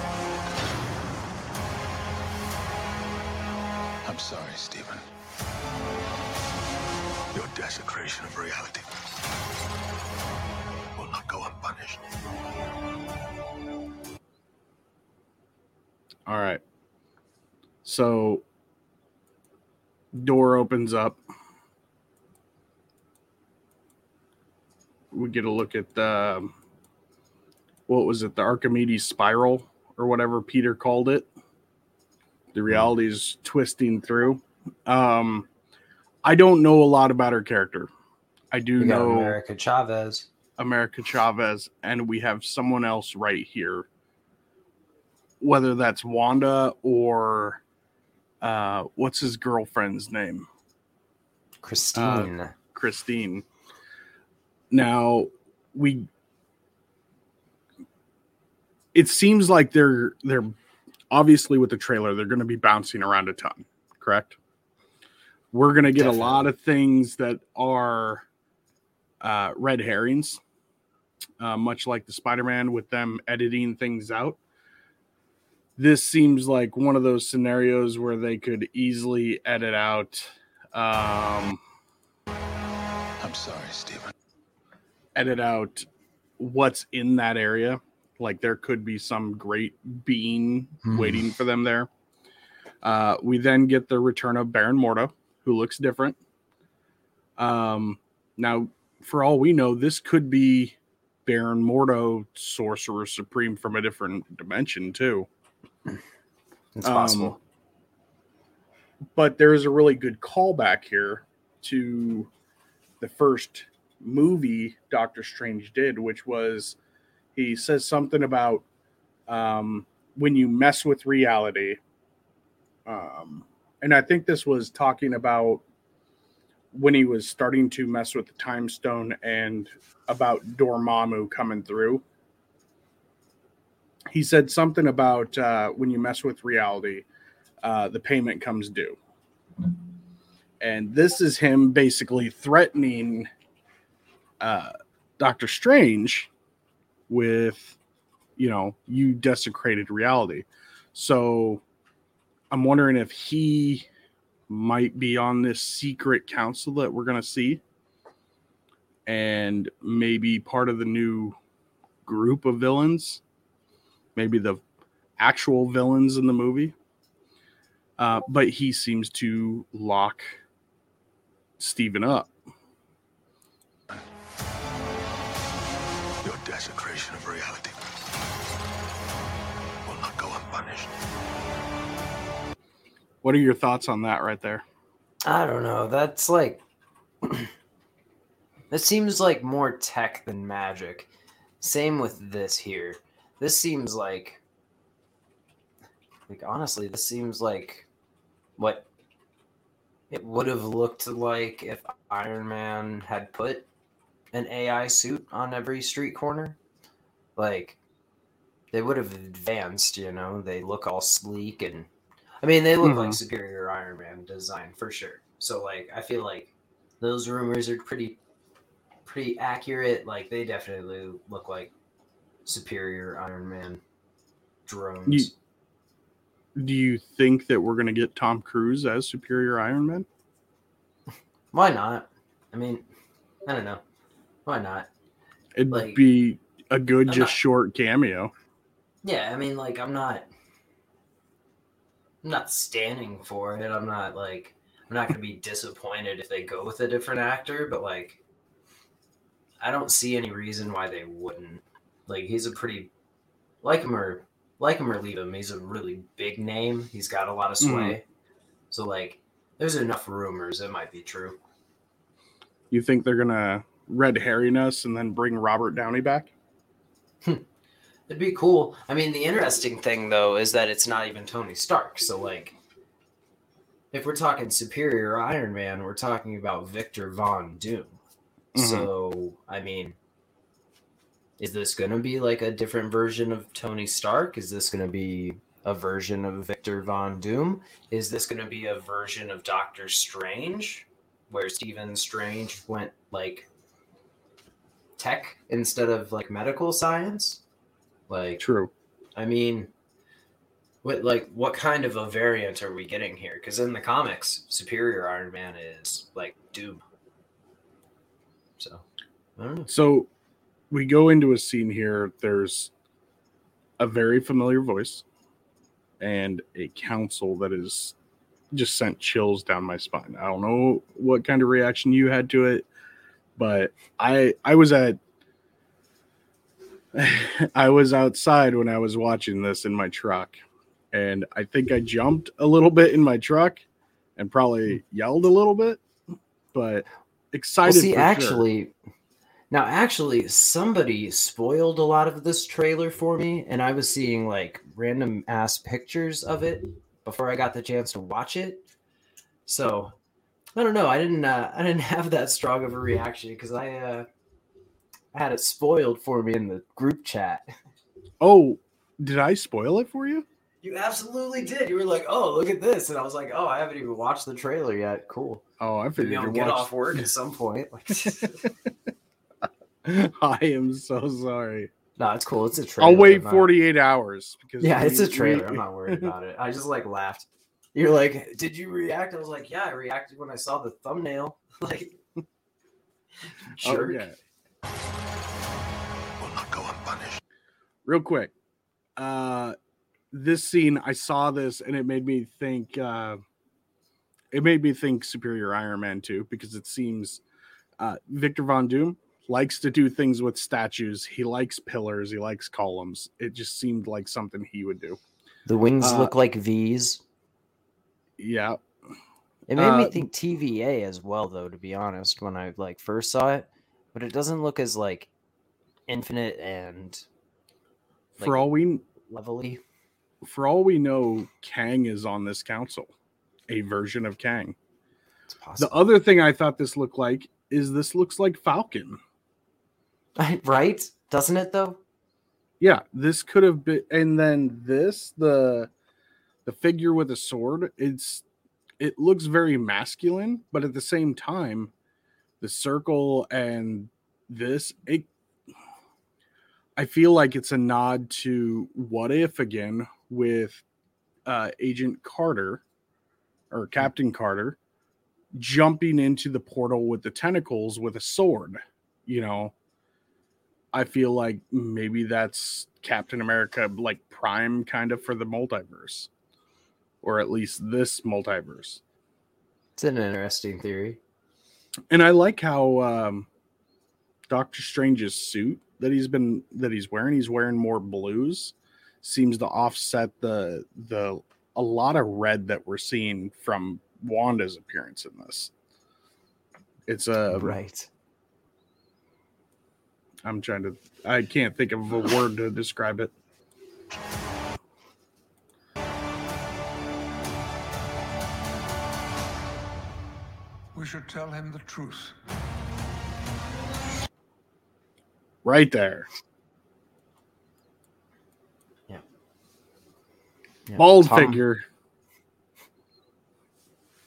[4.06, 4.93] I'm sorry, Stephen.
[7.34, 8.80] Your desecration of reality
[10.96, 11.98] will not go unpunished.
[16.26, 16.60] All right.
[17.82, 18.42] So
[20.24, 21.18] door opens up.
[25.10, 26.48] We get a look at the
[27.86, 31.26] what was it, the Archimedes spiral or whatever Peter called it.
[32.52, 34.40] The reality is twisting through.
[34.86, 35.48] Um
[36.24, 37.88] I don't know a lot about her character.
[38.50, 40.28] I do We know America Chavez.
[40.58, 43.88] America Chavez, and we have someone else right here.
[45.40, 47.62] Whether that's Wanda or
[48.40, 50.46] uh, what's his girlfriend's name?
[51.60, 52.48] Christine.
[52.72, 53.42] Christine.
[54.70, 55.26] Now
[55.74, 56.06] we
[58.94, 60.44] it seems like they're they're
[61.10, 63.64] obviously with the trailer they're going to be bouncing around a ton,
[64.00, 64.36] correct?
[65.54, 66.18] We're going to get Definitely.
[66.18, 68.24] a lot of things that are
[69.20, 70.40] uh, red herrings,
[71.38, 74.36] uh, much like the Spider-Man with them editing things out.
[75.78, 80.20] This seems like one of those scenarios where they could easily edit out
[80.72, 81.60] um,
[82.26, 84.10] I'm sorry, Stephen.
[85.14, 85.84] edit out
[86.38, 87.80] what's in that area.
[88.18, 90.98] Like there could be some great being Hmm.
[90.98, 91.88] waiting for them there.
[92.82, 95.12] Uh, we then get the return of Baron Mordo,
[95.44, 96.16] who looks different.
[97.38, 97.98] Um,
[98.36, 98.68] now,
[99.02, 100.74] for all we know, this could be
[101.26, 105.26] Baron Mordo, Sorcerer Supreme from a different dimension too.
[106.76, 107.40] It's um, possible.
[109.14, 111.24] but there is a really good callback here
[111.62, 112.26] to
[113.00, 113.64] the first
[114.00, 116.76] movie Doctor Strange did, which was
[117.36, 118.62] he says something about
[119.28, 121.76] um, when you mess with reality.
[122.86, 123.44] Um,
[123.84, 125.60] and I think this was talking about
[126.72, 129.68] when he was starting to mess with the time stone and
[130.08, 132.00] about Dormammu coming through.
[134.10, 137.02] He said something about uh, when you mess with reality,
[137.62, 138.96] uh, the payment comes due.
[140.62, 143.28] And this is him basically threatening
[144.40, 144.70] uh,
[145.18, 146.30] Doctor Strange
[147.10, 147.76] with,
[148.38, 150.44] you know, you desecrated reality.
[150.94, 151.60] So
[152.54, 153.84] I'm wondering if he
[154.48, 157.60] might be on this secret council that we're going to see
[159.08, 161.34] and maybe part of the new
[162.06, 163.22] group of villains,
[164.14, 164.54] maybe the
[165.18, 166.72] actual villains in the movie.
[167.98, 170.22] Uh, but he seems to lock
[171.58, 172.30] Stephen up.
[176.24, 177.70] Your desecration of reality
[179.88, 181.43] will not go unpunished.
[183.24, 184.64] What are your thoughts on that right there?
[185.24, 185.86] I don't know.
[185.86, 186.60] That's like
[188.68, 191.08] that seems like more tech than magic.
[191.58, 192.96] Same with this here.
[193.40, 194.42] This seems like
[196.28, 197.86] like honestly, this seems like
[198.56, 198.84] what
[200.10, 203.66] it would have looked like if Iron Man had put
[204.34, 206.58] an AI suit on every street corner.
[207.38, 207.78] Like
[208.70, 211.86] they would have advanced, you know, they look all sleek and
[212.44, 213.14] I mean they look like Mhm.
[213.14, 215.22] superior Iron Man design for sure.
[215.38, 216.52] So like I feel like
[217.00, 218.18] those rumors are pretty
[219.04, 220.06] pretty accurate.
[220.06, 221.72] Like they definitely look like
[222.44, 223.80] superior Iron Man
[224.66, 225.08] drones.
[225.08, 230.06] You- Do you think that we're going to get Tom Cruise as Superior Iron Man?
[231.50, 232.10] Why not?
[232.52, 232.84] I mean,
[233.48, 233.78] I don't know.
[234.44, 234.88] Why not?
[235.56, 236.38] It'd Like- be
[236.70, 238.32] a good, I'm just not- short cameo.
[239.02, 240.22] Yeah, I mean, like I'm not,
[242.24, 243.70] I'm not standing for it.
[243.70, 244.54] I'm not like,
[244.88, 247.68] I'm not gonna be disappointed if they go with a different actor.
[247.70, 248.18] But like,
[249.62, 251.62] I don't see any reason why they wouldn't.
[252.06, 252.90] Like he's a pretty
[253.62, 254.22] like him or
[254.58, 255.34] like him or leave him.
[255.34, 256.88] He's a really big name.
[256.92, 257.70] He's got a lot of sway.
[257.70, 258.02] Mm.
[258.70, 259.20] So like,
[259.58, 261.38] there's enough rumors it might be true.
[262.70, 266.28] You think they're gonna red herring us and then bring Robert Downey back?
[267.24, 267.34] Hmm.
[268.08, 268.76] It'd be cool.
[268.88, 271.98] I mean, the interesting thing though is that it's not even Tony Stark.
[271.98, 272.54] So like,
[273.92, 277.86] if we're talking superior Iron Man, we're talking about Victor Von Doom.
[278.56, 278.68] Mhm.
[278.68, 279.94] So I mean,
[281.38, 284.36] is this going to be like a different version of Tony Stark?
[284.38, 287.62] Is this going to be a version of Victor Von Doom?
[287.90, 290.86] Is this going to be a version of Doctor Strange,
[291.30, 293.48] where Stephen Strange went like
[294.98, 297.43] tech instead of like medical science?
[298.08, 298.70] Like, True.
[299.16, 299.68] I mean,
[300.84, 303.34] what like what kind of a variant are we getting here?
[303.40, 306.82] Because in the comics, Superior Iron Man is like Doom.
[308.58, 308.80] So
[309.40, 309.64] I don't know.
[309.66, 310.06] So
[310.70, 312.12] we go into a scene here.
[312.20, 312.70] There's
[313.80, 315.04] a very familiar voice
[316.02, 317.94] and a council that is
[318.52, 320.16] just sent chills down my spine.
[320.20, 322.66] I don't know what kind of reaction you had to it,
[323.38, 324.98] but I I was at
[327.54, 330.36] I was outside when I was watching this in my truck
[330.94, 333.58] and I think I jumped a little bit in my truck
[334.16, 335.80] and probably yelled a little bit,
[336.52, 336.84] but Well,
[337.32, 338.02] excited see, for sure.
[338.02, 338.70] actually,
[339.50, 344.28] now actually, somebody spoiled a lot of this trailer for me, and I was seeing
[344.28, 346.64] like random ass pictures of it
[347.04, 348.60] before I got the chance to watch it.
[349.46, 349.92] So
[350.56, 350.86] I don't know.
[350.86, 351.24] I didn't.
[351.24, 354.04] Uh, I didn't have that strong of a reaction because I uh,
[355.14, 357.42] I had it spoiled for me in the group chat.
[358.20, 358.58] Oh,
[359.02, 360.26] did I spoil it for you?
[360.62, 361.68] You absolutely did.
[361.68, 363.96] You were like, "Oh, look at this," and I was like, "Oh, I haven't even
[363.96, 365.06] watched the trailer yet.
[365.08, 365.42] Cool.
[365.60, 366.58] Oh, I Maybe figured I'll get watched.
[366.60, 367.86] off work at some point." Like,
[370.22, 371.70] I am so sorry.
[371.98, 372.46] no, it's cool.
[372.46, 372.90] It's a trailer.
[372.90, 375.42] I'll wait I'm not- 48 hours because Yeah, it's a trailer.
[375.42, 376.34] we- I'm not worried about it.
[376.38, 377.26] I just like laughed.
[377.74, 379.14] You're like, did you react?
[379.14, 381.36] I was like, yeah, I reacted when I saw the thumbnail.
[381.60, 381.92] Like,
[383.66, 384.06] Oh, yeah.
[386.20, 387.20] Will not go unpunished.
[387.86, 388.30] Real quick,
[388.96, 389.54] uh,
[390.12, 392.78] this scene I saw this and it made me think.
[392.78, 393.16] Uh,
[394.32, 397.20] it made me think Superior Iron Man too because it seems
[397.78, 398.96] uh, Victor Von Doom
[399.28, 401.04] likes to do things with statues.
[401.04, 402.10] He likes pillars.
[402.10, 403.08] He likes columns.
[403.20, 404.98] It just seemed like something he would do.
[405.46, 407.02] The wings Uh, look like V's.
[408.18, 408.56] Yeah,
[409.48, 411.48] It made me uh, think TVA as well, though.
[411.48, 413.48] To be honest, when I like first saw it,
[413.94, 415.08] but it doesn't look as like
[415.88, 417.04] infinite and
[418.18, 418.80] for all we
[419.10, 419.60] levelly.
[420.26, 422.86] for all we know, Kang is on this council,
[423.48, 424.54] a version of Kang.
[425.26, 428.98] It's The other thing I thought this looked like is this looks like Falcon.
[430.44, 430.82] right?
[431.10, 431.78] Doesn't it though?
[432.60, 435.70] Yeah, this could have been, and then this the
[436.44, 437.72] the figure with a sword.
[437.76, 438.22] It's
[438.78, 441.72] it looks very masculine, but at the same time,
[442.44, 443.88] the circle and
[444.28, 445.04] this it.
[446.76, 450.62] I feel like it's a nod to what if again with
[451.24, 452.62] uh, Agent Carter
[453.50, 454.58] or Captain Carter
[455.38, 458.58] jumping into the portal with the tentacles with a sword.
[459.06, 459.54] You know,
[460.74, 466.08] I feel like maybe that's Captain America, like Prime, kind of for the multiverse,
[467.00, 468.80] or at least this multiverse.
[469.72, 470.98] It's an interesting theory.
[471.90, 473.26] And I like how um,
[474.28, 477.14] Doctor Strange's suit that he's been that he's wearing.
[477.14, 478.54] He's wearing more blues.
[479.02, 481.20] Seems to offset the the
[481.56, 485.50] a lot of red that we're seeing from Wanda's appearance in this.
[486.86, 487.88] It's a right.
[490.24, 490.76] I'm trying to.
[491.04, 493.10] I can't think of a word to describe it.
[500.84, 502.12] We should tell him the truth.
[505.42, 506.06] Right there,
[508.86, 508.98] Yeah,
[510.76, 511.64] bald Tom- figure,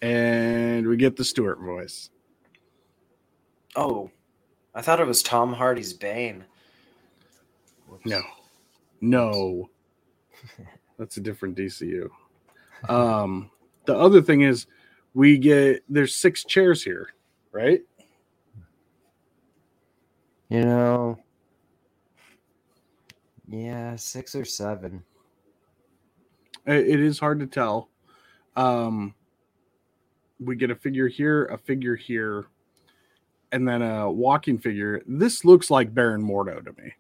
[0.04, 2.12] and we get the Stewart voice.
[3.76, 4.12] Oh,
[4.76, 6.46] I thought it was Tom Hardy's Bane.
[7.88, 8.06] Whoops.
[8.06, 8.22] No,
[9.02, 9.70] no,
[11.00, 12.08] that's a different DCU.
[12.88, 13.50] Um,
[13.86, 14.68] the other thing is,
[15.18, 17.10] we get there's six chairs here,
[17.52, 17.82] right?
[20.48, 21.18] You know,
[23.50, 25.04] yeah, six or seven.
[26.68, 27.90] It is hard to tell.
[28.56, 29.16] Um,
[30.40, 32.46] we get a figure here, a figure here,
[33.52, 35.02] and then a walking figure.
[35.08, 36.94] This looks like Baron Mordo to me.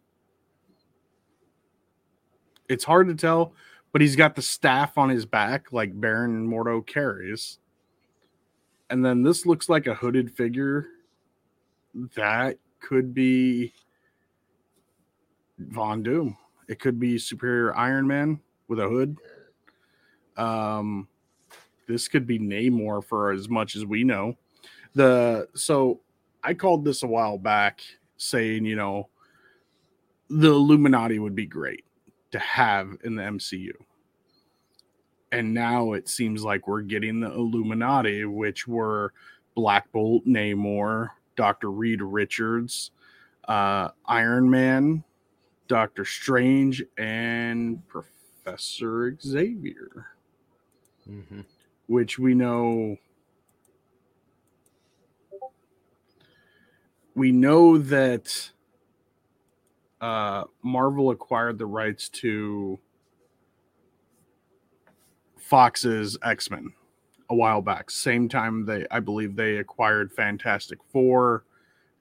[2.67, 3.53] It's hard to tell,
[3.91, 7.59] but he's got the staff on his back like Baron Mordo carries.
[8.89, 10.87] And then this looks like a hooded figure.
[12.15, 13.73] That could be
[15.59, 16.37] Von Doom.
[16.67, 19.17] It could be Superior Iron Man with a hood.
[20.35, 21.07] Um,
[21.87, 24.35] this could be Namor for as much as we know.
[24.93, 26.01] The so
[26.43, 27.81] I called this a while back
[28.17, 29.09] saying, you know,
[30.29, 31.85] the Illuminati would be great
[32.31, 33.71] to have in the MCU.
[35.31, 39.13] And now it seems like we're getting the Illuminati, which were
[39.55, 41.69] Black Bolt, Namor, Dr.
[41.71, 42.91] Reed Richards,
[43.47, 45.03] uh, Iron Man,
[45.67, 50.07] Doctor Strange, and Professor Xavier,
[51.09, 51.41] Mm-hmm.
[51.87, 52.97] which we know.
[57.15, 58.51] We know that
[60.01, 62.77] uh, Marvel acquired the rights to
[65.47, 66.73] Fox's X Men
[67.29, 67.89] a while back.
[67.89, 71.45] Same time they, I believe, they acquired Fantastic Four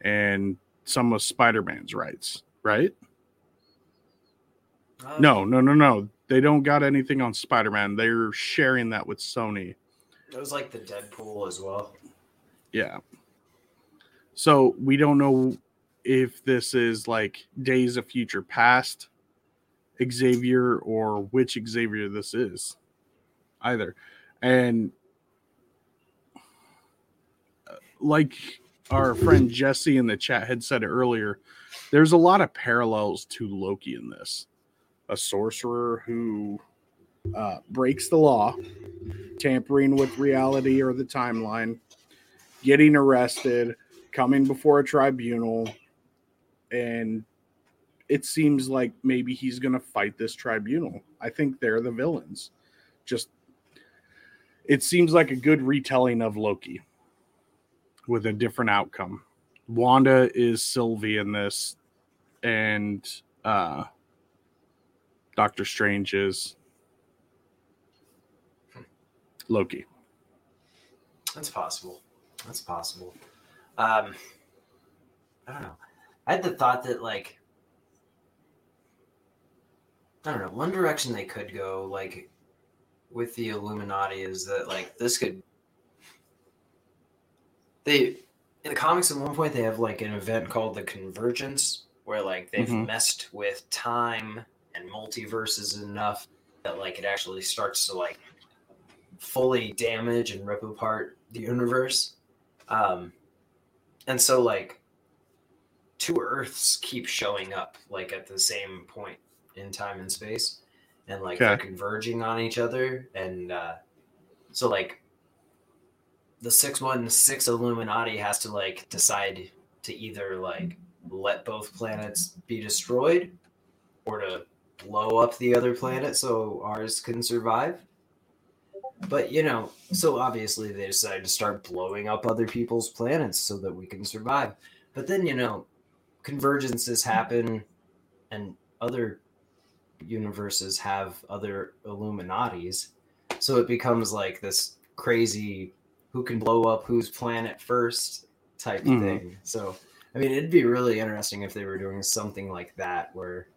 [0.02, 2.42] and some of Spider Man's rights.
[2.62, 2.92] Right?
[5.04, 6.08] Um, No, no, no, no.
[6.28, 7.94] They don't got anything on Spider Man.
[7.94, 9.74] They're sharing that with Sony.
[10.32, 11.94] it was like the Deadpool as well.
[12.72, 12.98] Yeah.
[14.34, 15.56] So we don't know
[16.04, 19.08] if this is like Days of Future Past
[20.10, 22.76] Xavier or which Xavier this is
[23.66, 23.94] either.
[24.42, 24.92] And
[27.66, 28.34] uh, like
[28.90, 31.38] our friend Jesse in the chat had said earlier,
[31.90, 34.46] there's a lot of parallels to Loki in this.
[35.08, 36.60] A sorcerer who
[37.34, 38.54] uh, breaks the law,
[39.38, 41.78] tampering with reality or the timeline,
[42.62, 43.76] getting arrested,
[44.12, 45.68] coming before a tribunal,
[46.72, 47.24] and
[48.08, 51.00] it seems like maybe he's going to fight this tribunal.
[51.20, 52.50] I think they're the villains.
[53.04, 53.28] Just
[54.68, 56.80] it seems like a good retelling of Loki
[58.08, 59.22] with a different outcome.
[59.68, 61.76] Wanda is Sylvie in this,
[62.42, 63.08] and
[63.44, 63.84] uh,
[65.36, 66.56] Doctor Strange is
[69.48, 69.84] Loki.
[71.34, 72.00] That's possible.
[72.46, 73.14] That's possible.
[73.78, 74.14] Um,
[75.46, 75.76] I don't know.
[76.26, 77.38] I had the thought that like
[80.24, 80.48] I don't know.
[80.48, 82.28] One direction they could go, like
[83.10, 85.42] with the Illuminati, is that like this could
[87.84, 88.16] they
[88.64, 92.22] in the comics at one point they have like an event called the Convergence, where
[92.22, 92.86] like they've Mhm.
[92.86, 96.26] messed with time and multiverses enough
[96.64, 98.18] that like it actually starts to like
[99.18, 102.16] fully damage and rip apart the universe.
[102.68, 103.12] Um,
[104.06, 104.80] and so like
[105.98, 109.18] two Earths keep showing up like at the same point
[109.54, 110.60] in time and space,
[111.08, 111.56] and like Okay.
[111.64, 113.74] converging on each other, and uh,
[114.52, 115.02] so like
[116.42, 119.50] the six one six Illuminati has to like decide
[119.82, 120.76] to either like
[121.08, 123.36] let both planets be destroyed
[124.04, 124.46] or to
[124.84, 127.80] blow up the other planet so ours can survive.
[129.08, 133.58] But you know, so obviously they decided to start blowing up other people's planets so
[133.58, 134.54] that we can survive.
[134.94, 135.66] But then you know,
[136.24, 137.64] convergences happen
[138.30, 139.20] and other
[140.00, 142.88] universes have other Illuminatis.
[143.38, 145.74] So it becomes like this crazy
[146.12, 148.26] who can blow up whose planet first
[148.58, 149.00] type Mhm.
[149.00, 149.36] thing.
[149.42, 149.76] So
[150.14, 153.48] I mean it'd be really interesting if they were doing something like that where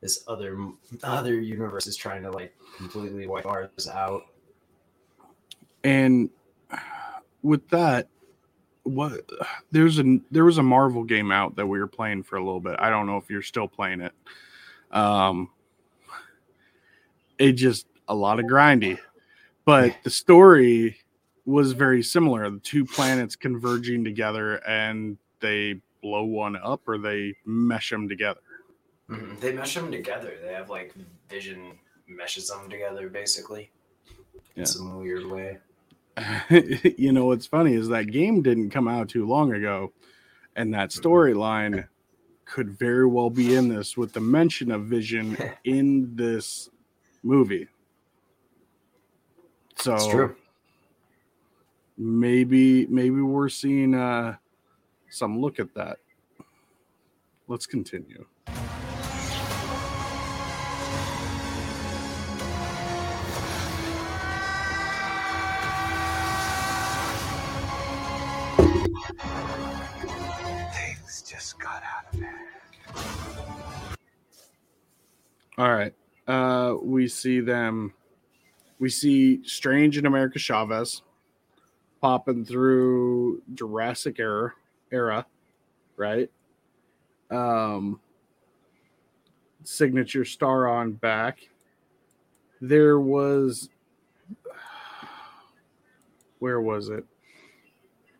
[0.00, 0.56] this other
[1.02, 4.26] other universe is trying to like completely wipe ours out.
[5.82, 6.30] And
[7.42, 8.08] with that,
[8.84, 9.28] what
[9.70, 12.60] there's a there was a Marvel game out that we were playing for a little
[12.60, 12.76] bit.
[12.78, 14.12] I don't know if you're still playing it.
[14.94, 15.50] Um,
[17.38, 18.98] it just a lot of grindy,
[19.64, 20.96] but the story
[21.46, 22.48] was very similar.
[22.48, 28.40] The two planets converging together, and they blow one up or they mesh them together.
[29.10, 29.40] Mhm.
[29.40, 30.38] They mesh them together.
[30.42, 30.94] They have like
[31.28, 33.70] vision meshes them together basically.
[34.54, 34.60] Yeah.
[34.60, 35.58] In some weird way.
[36.98, 39.92] you know what's funny is that game didn't come out too long ago
[40.54, 41.88] and that storyline
[42.44, 46.70] could very well be in this with the mention of vision in this
[47.22, 47.68] movie.
[49.76, 50.36] So It's true.
[51.96, 54.36] maybe maybe we're seeing uh
[55.10, 55.98] some look at that.
[57.46, 58.26] Let's continue
[75.56, 75.94] All right.
[76.26, 77.94] Uh, we see them.
[78.78, 81.02] We see Strange and America Chavez
[82.00, 84.52] popping through Jurassic era,
[84.90, 85.24] era,
[85.96, 86.30] right?
[87.30, 88.00] Um,
[89.62, 91.48] signature star on back.
[92.60, 93.70] There was,
[96.40, 97.04] where was it?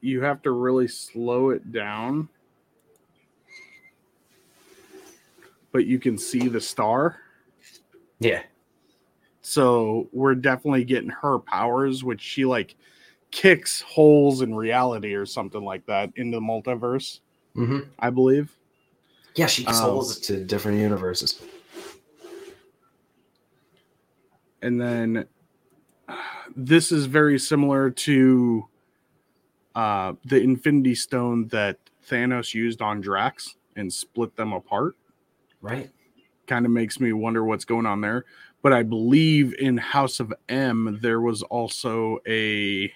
[0.01, 2.29] You have to really slow it down,
[5.73, 7.21] but you can see the star.
[8.21, 8.43] Yeah.
[9.43, 12.77] So we're definitely getting her powers, which she like
[13.31, 17.21] kicks holes in reality or something like that into the multiverse,
[17.55, 18.57] hmm I believe.
[19.35, 21.43] Yeah, she Um, souls to different universes.
[24.63, 25.27] And then
[26.57, 28.69] this is very similar to
[29.75, 34.95] uh, the Infinity Stone that Thanos used on Drax and split them apart.
[35.61, 35.91] Right.
[36.47, 38.25] Kind of makes me wonder what's going on there.
[38.63, 42.93] But I believe in House of M there was also a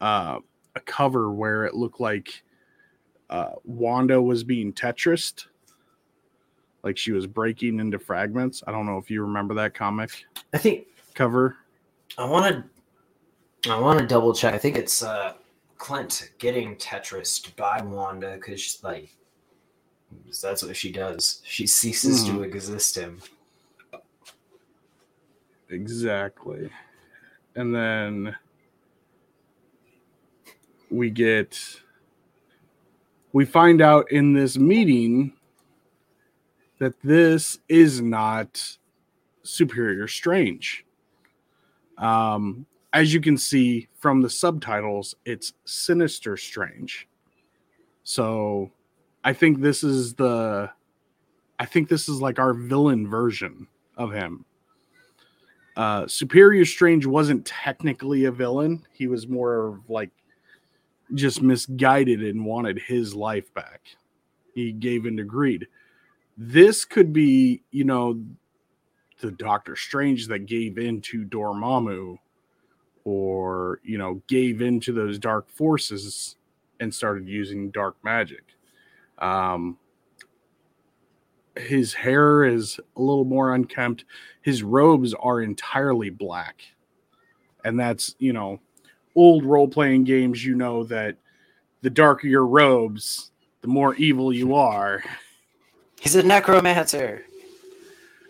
[0.00, 0.38] uh,
[0.74, 2.42] a cover where it looked like
[3.28, 5.46] uh, Wanda was being Tetrised,
[6.82, 8.62] like she was breaking into fragments.
[8.66, 11.56] I don't know if you remember that comic I think cover.
[12.18, 13.70] I want to.
[13.70, 14.54] I want to double check.
[14.54, 15.34] I think it's uh,
[15.76, 19.14] Clint getting Tetris by Wanda because like
[20.42, 21.42] that's what she does.
[21.44, 23.20] She ceases to exist him.
[25.68, 26.70] Exactly.
[27.54, 28.36] And then
[30.90, 31.58] we get
[33.32, 35.32] we find out in this meeting
[36.80, 38.78] that this is not
[39.42, 40.84] superior strange.
[41.98, 47.06] Um as you can see from the subtitles, it's sinister strange.
[48.02, 48.72] So
[49.24, 50.70] I think this is the
[51.58, 53.66] I think this is like our villain version
[53.96, 54.44] of him.
[55.76, 58.86] Uh superior strange wasn't technically a villain.
[58.92, 60.10] He was more like
[61.14, 63.82] just misguided and wanted his life back.
[64.54, 65.66] He gave into greed.
[66.38, 68.22] This could be you know
[69.20, 72.16] the doctor strange that gave in to dormammu
[73.04, 76.36] or you know gave into those dark forces
[76.80, 78.44] and started using dark magic
[79.20, 79.76] um
[81.56, 84.04] his hair is a little more unkempt.
[84.42, 86.62] His robes are entirely black.
[87.64, 88.60] And that's you know
[89.14, 91.16] old role-playing games you know that
[91.82, 95.02] the darker your robes the more evil you are.
[96.00, 97.24] He's a necromancer.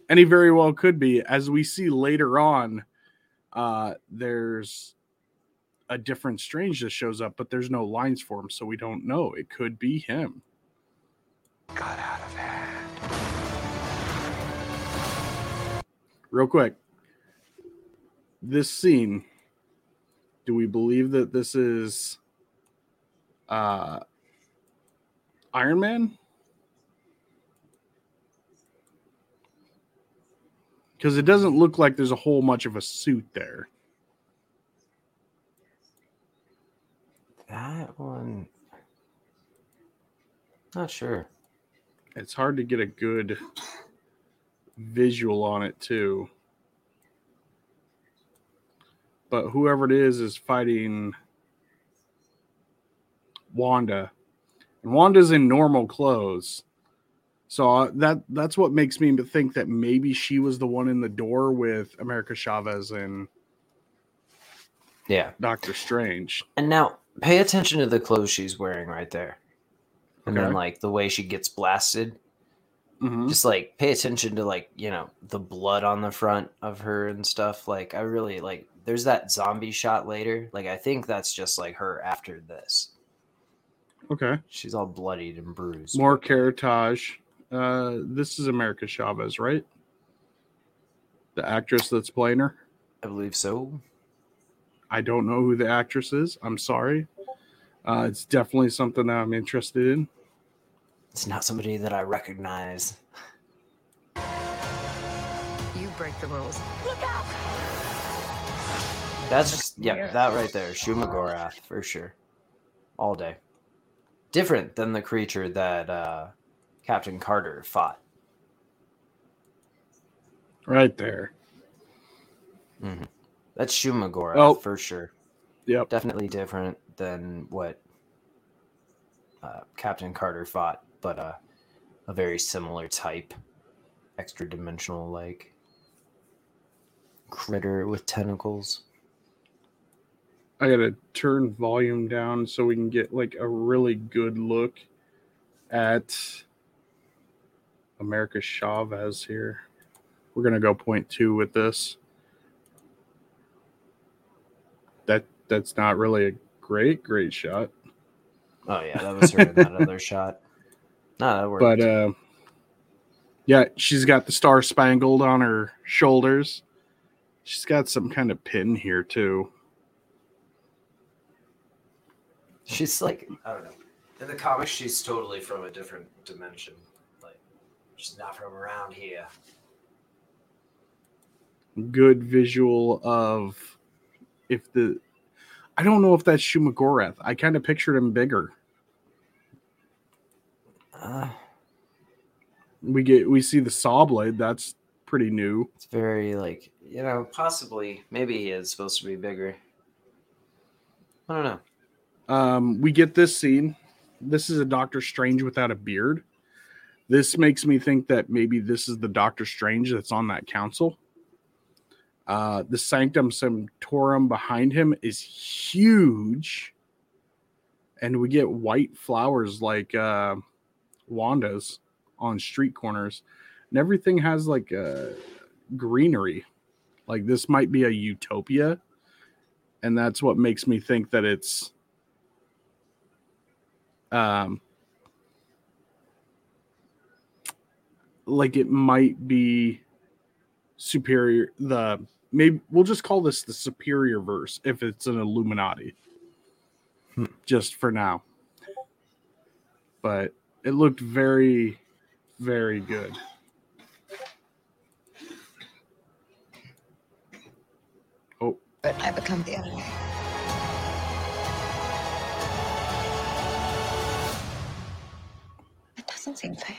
[0.09, 1.22] and he very well could be.
[1.22, 2.84] As we see later on
[3.53, 4.95] uh there's
[5.88, 9.07] a different strange that shows up but there's no lines for him so we don't
[9.07, 9.32] know.
[9.34, 10.43] It could be him
[11.74, 12.76] Got out of hand.
[16.30, 16.74] real quick
[18.42, 19.24] this scene
[20.46, 22.18] do we believe that this is
[23.48, 24.00] uh
[25.52, 26.16] iron man
[30.96, 33.68] because it doesn't look like there's a whole much of a suit there
[37.50, 38.46] That one.
[40.74, 41.26] Not sure.
[42.20, 43.38] It's hard to get a good
[44.76, 46.28] visual on it too
[49.30, 51.14] but whoever it is is fighting
[53.54, 54.10] wanda
[54.82, 56.62] and wanda's in normal clothes
[57.48, 61.00] so uh, that that's what makes me think that maybe she was the one in
[61.00, 63.28] the door with america chavez and
[65.08, 65.32] Yeah.
[65.40, 69.39] doctor strange And now pay attention to the clothes she's wearing right there.
[70.36, 72.18] And then like the way she gets blasted.
[73.02, 73.28] Mhm.
[73.28, 77.08] Just like pay attention to like, you know, the blood on the front of her
[77.08, 77.66] and stuff.
[77.68, 80.48] Like I really like there's that zombie shot later.
[80.52, 82.90] Like I think that's just like her after this.
[84.10, 85.98] okay She's all bloodied and bruised.
[85.98, 87.20] more caratage
[87.52, 89.64] uh this is america chavez right
[91.34, 92.54] the actress that's playing her
[93.02, 93.80] I believe so.
[94.90, 96.36] I don't know who the actress is.
[96.42, 97.06] I'm sorry.
[97.84, 100.06] Uh, it's definitely something that I'm interested in.
[101.11, 102.96] It's not somebody that I recognize.
[105.76, 106.58] You break the rules.
[106.84, 107.24] Look out!
[109.28, 110.12] That's just yeah, Yeah.
[110.12, 112.14] that right there, Shuma Gorath for sure,
[112.98, 113.36] all day.
[114.32, 116.28] Different than the creature that uh,
[116.84, 118.00] Captain Carter fought.
[120.66, 121.32] Right there.
[123.56, 124.54] That's Shuma Gorath Oh.
[124.54, 125.12] for sure.
[125.66, 125.88] Yep.
[125.90, 127.80] Definitely different than what
[129.42, 131.32] uh, Captain Carter fought, but uh,
[132.09, 133.34] a very similar type,
[134.18, 135.53] extra dimensional like
[137.30, 138.82] critter with tentacles.
[140.61, 144.78] I gotta turn volume down so we can get like a really good look
[145.70, 146.14] at
[147.98, 149.62] America Chavez here.
[150.34, 151.96] We're gonna go point two with this.
[155.07, 157.70] That that's not really a great, great shot.
[158.68, 160.40] Oh yeah, that was her in that other shot.
[161.20, 161.60] No, that worked.
[161.60, 162.12] But uh
[163.46, 166.62] yeah, she's got the star spangled on her shoulders.
[167.44, 169.50] She's got some kind of pin here too.
[172.64, 173.70] she's like I don't know.
[174.20, 176.74] In the comics, she's totally from a different dimension.
[177.22, 177.38] Like
[177.96, 179.26] she's not from around here.
[181.90, 183.78] good visual of
[184.48, 185.00] if the
[185.76, 187.14] I don't know if that's Shuma Gorath.
[187.20, 188.52] I kind of pictured him bigger.
[191.01, 191.28] Uh,
[192.82, 194.38] We get we see the saw blade.
[194.38, 194.74] That's
[195.07, 195.68] pretty new.
[195.74, 199.57] it's very like you know possibly maybe he is supposed to be bigger.
[201.28, 202.34] I don't know.
[202.34, 203.76] Um, we get this scene.
[204.20, 206.22] This is a Doctor Strange without a beard.
[207.09, 210.96] This makes me think that maybe this is the Doctor Strange that's on that council.
[212.26, 216.72] Uh, the Sanctum Sanctorum behind him is huge,
[218.01, 220.36] and we get white flowers like uh,
[221.11, 221.80] Wanda's
[222.18, 223.22] on street corners,
[223.70, 225.06] and everything has like uh,
[225.76, 226.44] greenery.
[227.06, 228.78] Like this might be a utopia,
[229.82, 231.72] and that's what makes me think that it's
[234.12, 234.61] um
[238.26, 239.80] like it might be
[240.76, 241.98] superior the
[242.32, 245.94] maybe we'll just call this the superior verse if it's an illuminati
[247.14, 247.26] Hmm.
[247.44, 248.22] just for now
[250.02, 250.32] but
[250.64, 251.78] it looked very
[252.38, 253.12] very good
[258.40, 259.84] oh But I become the enemy.
[265.98, 266.76] It doesn't seem fair.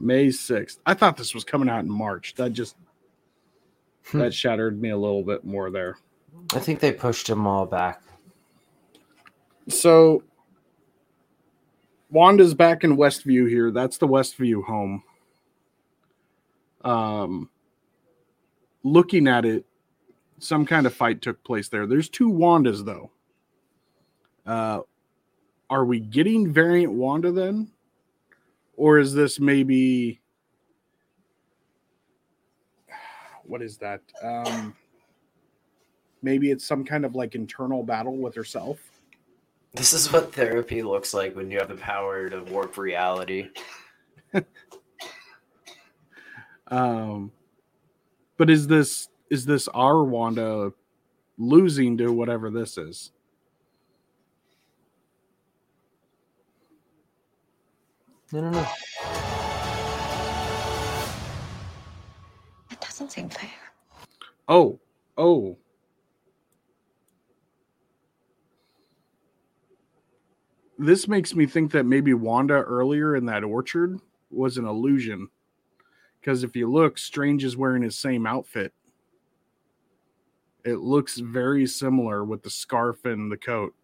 [0.00, 2.76] May 6th i thought this was coming out in march that just
[4.10, 4.18] Hmm.
[4.18, 5.96] that shattered me a little bit more there
[6.54, 8.02] I think they pushed them all back.
[9.68, 10.22] So
[12.10, 13.70] Wanda's back in Westview here.
[13.70, 15.04] That's the Westview home.
[16.84, 17.48] Um
[18.82, 19.64] looking at it,
[20.38, 21.86] some kind of fight took place there.
[21.86, 23.10] There's two Wandas though.
[24.44, 24.80] Uh
[25.70, 27.70] are we getting variant Wanda then?
[28.76, 30.20] Or is this maybe
[33.44, 34.00] what is that?
[34.22, 34.74] Um
[36.22, 38.78] maybe it's some kind of like internal battle with herself.
[39.74, 43.50] This is what therapy looks like when you have the power to warp reality.
[46.68, 47.30] Um,
[48.36, 50.72] but is this is this our Wanda
[51.38, 53.12] losing to whatever this is?
[58.32, 58.50] I no, no.
[58.50, 58.68] know.
[62.70, 63.50] It doesn't seem fair.
[64.48, 64.80] Oh,
[65.16, 65.56] oh.
[70.78, 74.00] This makes me think that maybe Wanda earlier in that orchard
[74.30, 75.28] was an illusion.
[76.20, 78.72] Because if you look, Strange is wearing his same outfit.
[80.64, 83.74] It looks very similar with the scarf and the coat.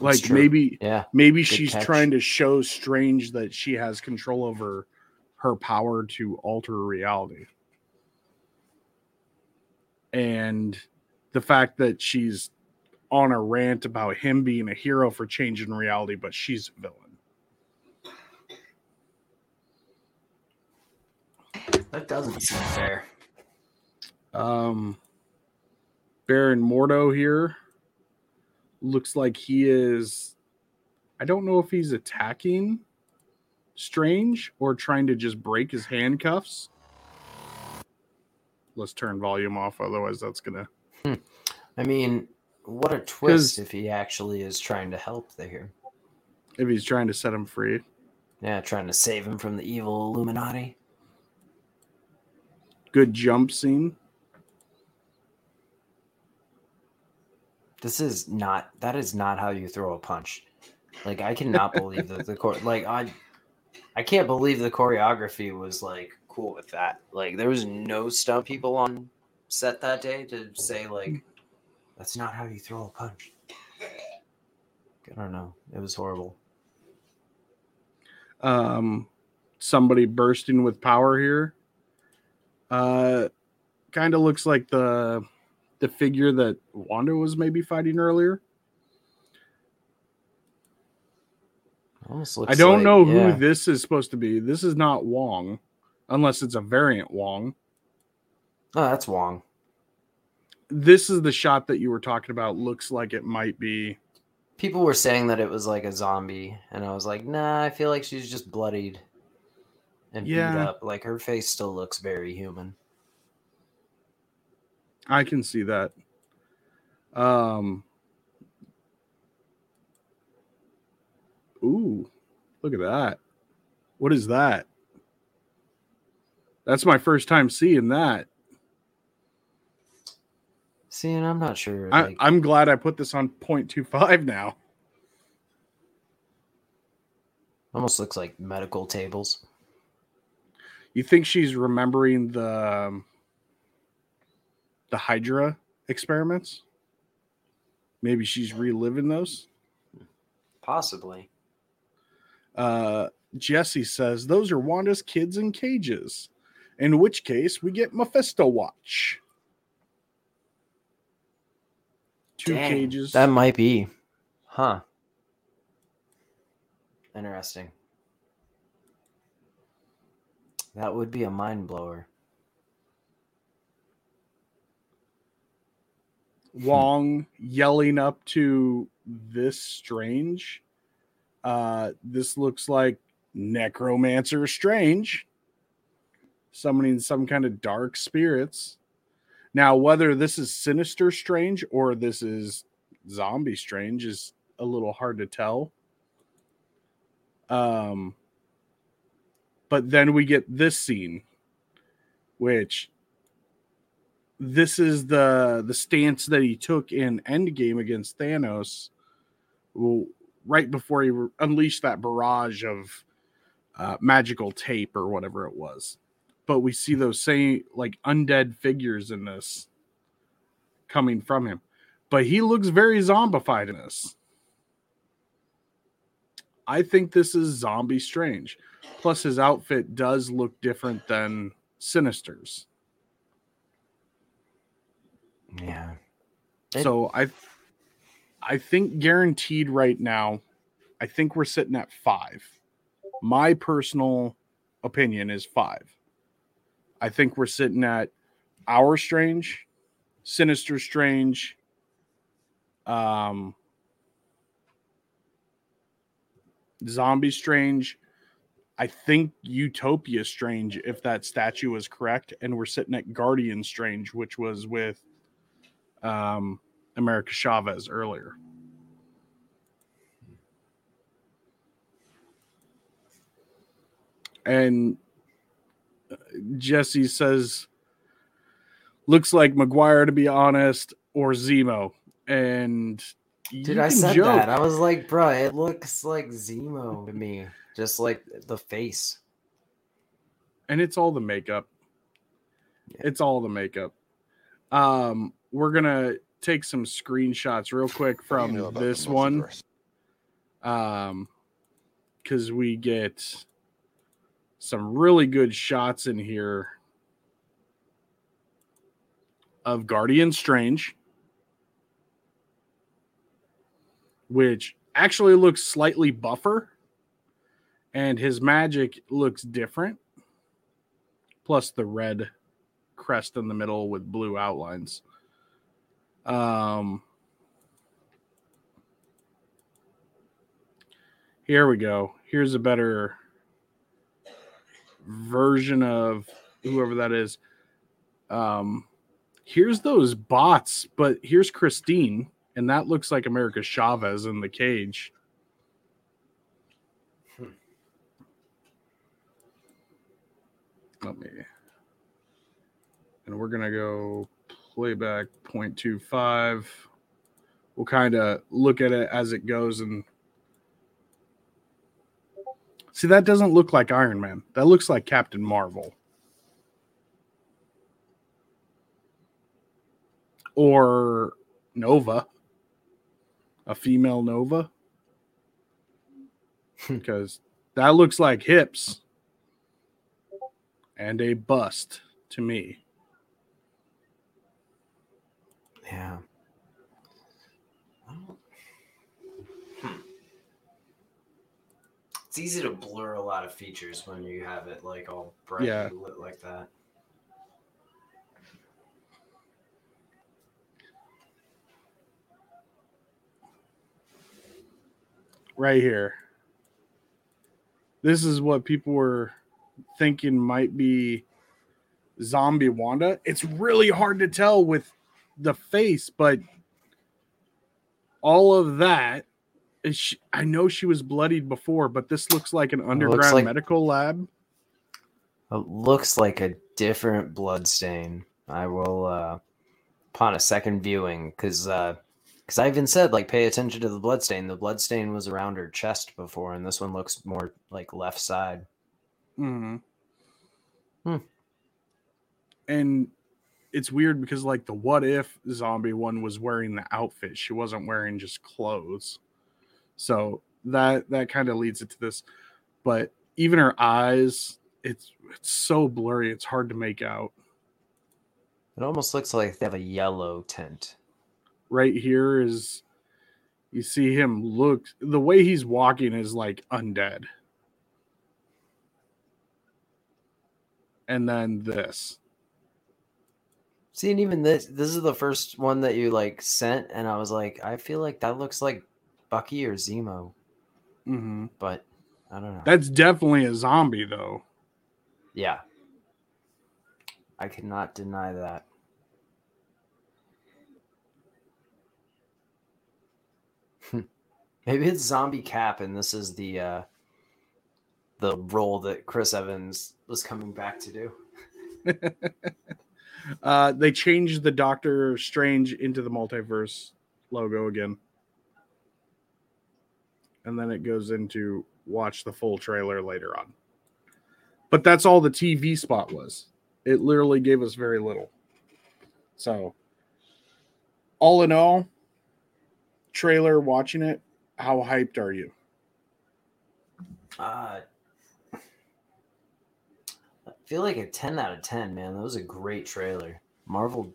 [0.00, 1.04] Like maybe Yeah.
[1.12, 1.84] maybe Good she's catch.
[1.84, 4.86] trying to show Strange that she has control over
[5.36, 7.46] her power to alter reality.
[10.12, 10.78] And
[11.32, 12.50] the fact that she's
[13.10, 16.96] on a rant about him being a hero for changing reality, but she's a villain.
[21.90, 23.04] That doesn't seem fair.
[24.34, 24.96] Um,
[26.26, 27.56] Baron Mordo here
[28.80, 30.36] looks like he is.
[31.20, 32.80] I don't know if he's attacking
[33.76, 36.70] Strange or trying to just break his handcuffs.
[38.74, 40.66] Let's turn volume off, otherwise, that's gonna.
[41.04, 41.14] Hmm.
[41.76, 42.26] I mean,
[42.64, 45.70] what a twist if he actually is trying to help there.
[46.58, 47.80] If he's trying to set him free.
[48.40, 50.76] Yeah, trying to save him from the evil Illuminati.
[52.92, 53.96] Good jump scene.
[57.86, 60.42] This is not that is not how you throw a punch.
[61.04, 63.12] Like I cannot believe that the chor- like I
[63.94, 66.98] I can't believe the choreography was like cool with that.
[67.12, 69.08] Like there was no stunt people on
[69.46, 71.22] set that day to say like
[71.96, 73.30] that's not how you throw a punch.
[73.80, 75.54] I don't know.
[75.72, 76.34] It was horrible.
[78.40, 79.06] um
[79.60, 81.54] somebody bursting with power here
[82.68, 83.28] uh
[83.92, 85.24] kind of looks like the
[85.78, 88.40] the figure that wanda was maybe fighting earlier
[92.08, 93.32] Almost looks i don't like- know yeah.
[93.32, 95.58] who this is supposed to be this is not wong
[96.08, 97.54] unless it's a variant wong
[98.74, 99.42] Oh, that's Wong.
[100.68, 103.96] this is the shot that you were talking about looks like it might be
[104.58, 107.68] People were saying that it was like a zombie, and I was like, nah, I
[107.68, 108.98] feel like she's just bloodied
[110.14, 110.78] and beat up.
[110.82, 112.74] Like her face still looks very human.
[115.08, 115.92] I can see that
[117.14, 117.82] um
[121.62, 122.10] ooh
[122.62, 123.18] look at that
[123.98, 124.66] what is that
[126.64, 128.26] that's my first time seeing that
[130.88, 131.90] Seeing, I'm not sure.
[131.92, 134.56] I, Like, i'm glad i put this on 0.25 now
[137.76, 139.44] almost looks like medical tables.
[140.94, 143.04] you think she's remembering the um,
[144.90, 145.56] the hydra
[145.88, 146.62] experiments
[148.02, 149.48] maybe she's reliving those
[150.66, 151.30] Possibly.
[152.56, 153.06] Uh,
[153.38, 156.28] Jesse says those are Wanda's kids in cages.
[156.80, 159.20] In which case, we get Mephisto watch.
[162.36, 163.12] Two Dang, cages.
[163.12, 163.86] That might be.
[164.44, 164.80] Huh.
[167.14, 167.70] Interesting.
[170.74, 172.08] That would be a mind blower.
[176.62, 180.62] Wong yelling up to this strange.
[181.44, 182.98] Uh, this looks like
[183.34, 185.26] Necromancer Strange
[186.56, 188.78] summoning some kind of dark spirits.
[189.52, 192.64] Now, whether this is Sinister Strange or this is
[193.10, 195.70] Zombie Strange is a little hard to tell.
[197.50, 198.14] Um,
[199.68, 201.22] but then we get this scene,
[202.38, 202.90] which
[204.38, 208.90] this is the the stance that he took in Endgame against Thanos,
[210.46, 213.04] right before he unleashed that barrage of
[213.78, 215.98] uh, magical tape or whatever it was.
[216.46, 219.68] But we see those same like undead figures in this
[220.88, 221.60] coming from him,
[222.10, 224.16] but he looks very zombified in this.
[226.68, 228.58] I think this is Zombie Strange.
[229.00, 232.66] Plus, his outfit does look different than Sinister's.
[235.62, 235.90] Yeah.
[236.82, 237.28] So I
[238.42, 240.40] I think guaranteed right now,
[241.00, 242.42] I think we're sitting at five.
[243.22, 244.36] My personal
[244.84, 245.90] opinion is five.
[247.00, 248.10] I think we're sitting at
[248.68, 249.66] our strange,
[250.22, 251.56] sinister strange,
[252.86, 253.54] um
[256.88, 257.98] zombie strange.
[258.78, 264.12] I think Utopia Strange, if that statue is correct, and we're sitting at Guardian Strange,
[264.12, 265.02] which was with
[266.06, 266.60] um,
[266.96, 268.32] America Chavez earlier.
[274.44, 274.96] And
[276.10, 276.16] uh,
[276.58, 277.66] Jesse says,
[279.06, 281.92] looks like McGuire to be honest, or Zemo.
[282.28, 283.02] And
[283.50, 284.26] Dude, I said joke.
[284.26, 284.48] that.
[284.48, 287.46] I was like, bro, it looks like Zemo to me.
[287.76, 289.18] Just like the face.
[290.68, 291.68] and it's all the makeup.
[292.88, 293.02] Yeah.
[293.04, 293.92] It's all the makeup.
[294.72, 299.46] Um, we're gonna take some screenshots real quick from You know this one.
[300.62, 301.26] um
[302.22, 303.22] because we get
[304.58, 306.68] some really good shots in here
[309.64, 310.94] of guardian strange
[314.28, 316.68] which actually looks slightly buffer
[317.94, 319.98] and his magic looks different
[321.44, 322.28] plus the red
[322.96, 325.00] crest in the middle with blue outlines
[326.26, 327.02] um
[331.46, 332.12] Here we go.
[332.24, 333.14] Here's a better
[335.06, 336.28] version of
[336.64, 337.38] whoever that is.
[338.30, 338.88] Um,
[339.44, 345.12] here's those bots, but here's Christine, and that looks like America Chavez in the cage.
[351.04, 351.28] Let me.
[353.26, 354.28] And we're gonna go
[354.76, 356.64] playback 0.25
[357.76, 360.04] we'll kind of look at it as it goes and
[362.92, 364.42] see that doesn't look like Iron Man.
[364.54, 365.92] That looks like Captain Marvel.
[370.54, 371.34] Or
[371.74, 372.26] Nova.
[373.66, 374.70] A female Nova.
[376.80, 376.96] Hmm.
[376.98, 377.40] because
[377.74, 379.00] that looks like hips
[380.96, 382.00] and a bust
[382.30, 382.85] to me.
[385.86, 386.18] Yeah.
[388.06, 388.32] Hmm.
[392.28, 395.64] It's easy to blur a lot of features when you have it like all bright
[395.66, 395.88] Yeah.
[395.92, 396.68] lit like that.
[405.56, 406.14] right here.
[408.02, 409.32] This is what people were
[409.98, 411.24] thinking might be
[412.22, 413.20] zombie Wanda.
[413.24, 414.92] It's really hard to tell with
[415.38, 416.40] the face, but
[418.22, 419.26] all of that
[419.82, 423.44] is she, I know she was bloodied before, but this looks like an underground like-
[423.44, 424.26] medical lab.
[425.52, 428.24] It looks like a different blood stain.
[428.48, 429.38] I will uh
[430.12, 431.94] upon a second viewing because uh
[432.40, 434.48] because I even said like pay attention to the blood stain.
[434.48, 438.18] The blood stain was around her chest before, and this one looks more like left
[438.18, 438.66] side.
[439.38, 439.82] Mhm.
[441.04, 441.16] Hmm.
[442.66, 443.08] And
[443.76, 447.36] it's weird because like the what if zombie one was wearing the outfit.
[447.36, 449.18] She wasn't wearing just clothes.
[449.96, 452.22] So that that kind of leads it to this.
[452.84, 457.32] But even her eyes, it's it's so blurry, it's hard to make out.
[458.78, 460.96] It almost looks like they have a yellow tint.
[461.68, 462.82] Right here is
[463.72, 467.24] you see him look the way he's walking is like undead.
[471.08, 472.18] And then this.
[473.96, 477.16] See, and even this this is the first one that you like sent, and I
[477.16, 478.82] was like, I feel like that looks like
[479.30, 480.32] Bucky or Zemo,
[481.06, 481.82] hmm but
[482.30, 482.62] I don't know.
[482.66, 484.42] That's definitely a zombie though.
[485.32, 485.60] yeah.
[487.38, 488.66] I cannot deny that.
[494.66, 496.82] Maybe it's Zombie Cap, and this is the uh,
[498.20, 501.12] the role that Chris Evans was coming back to do.
[503.42, 506.92] uh, they changed the Doctor Strange into the multiverse
[507.30, 507.96] logo again.
[510.44, 513.52] And then it goes into watch the full trailer later on.
[514.70, 516.46] But that's all the TV spot was.
[516.84, 518.30] It literally gave us very little.
[519.36, 519.74] So,
[521.18, 521.86] all in all,
[523.12, 524.20] trailer, watching it,
[524.56, 525.50] how hyped are you?
[527.38, 527.80] Uh,
[530.66, 532.14] feel like a 10 out of 10, man.
[532.14, 533.40] That was a great trailer.
[533.66, 534.12] Marvel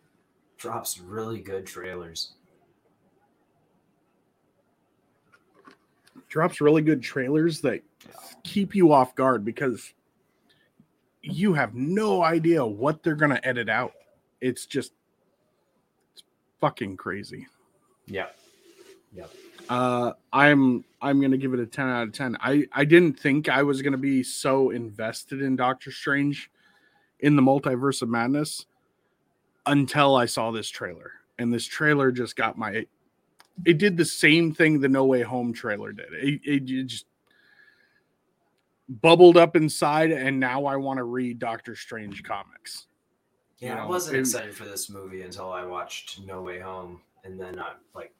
[0.58, 2.34] drops really good trailers.
[6.32, 7.84] drops really good trailers that
[8.44, 9.94] keep you off guard because
[11.22, 13.92] you have no idea what they're going to edit out.
[14.40, 14.94] It's just
[16.14, 16.24] it's
[16.62, 17.48] fucking crazy.
[18.08, 18.28] Yeah.
[19.14, 19.26] Yeah.
[19.70, 22.38] Uh I'm I'm going to give it a 10 out of 10.
[22.40, 26.52] I I didn't think I was going to be so invested in Doctor Strange
[27.20, 28.66] in the multiverse of madness
[29.66, 31.12] until I saw this trailer.
[31.40, 32.86] And this trailer just got my
[33.66, 36.14] it did the same thing the No Way Home trailer did.
[36.14, 37.06] It, it, it just
[38.90, 42.88] bubbled up inside, and now I want to read Doctor Strange comics.
[43.60, 47.02] Yeah, You I wasn't it- excited for this movie until I watched No Way Home,
[47.24, 48.14] and then I'm like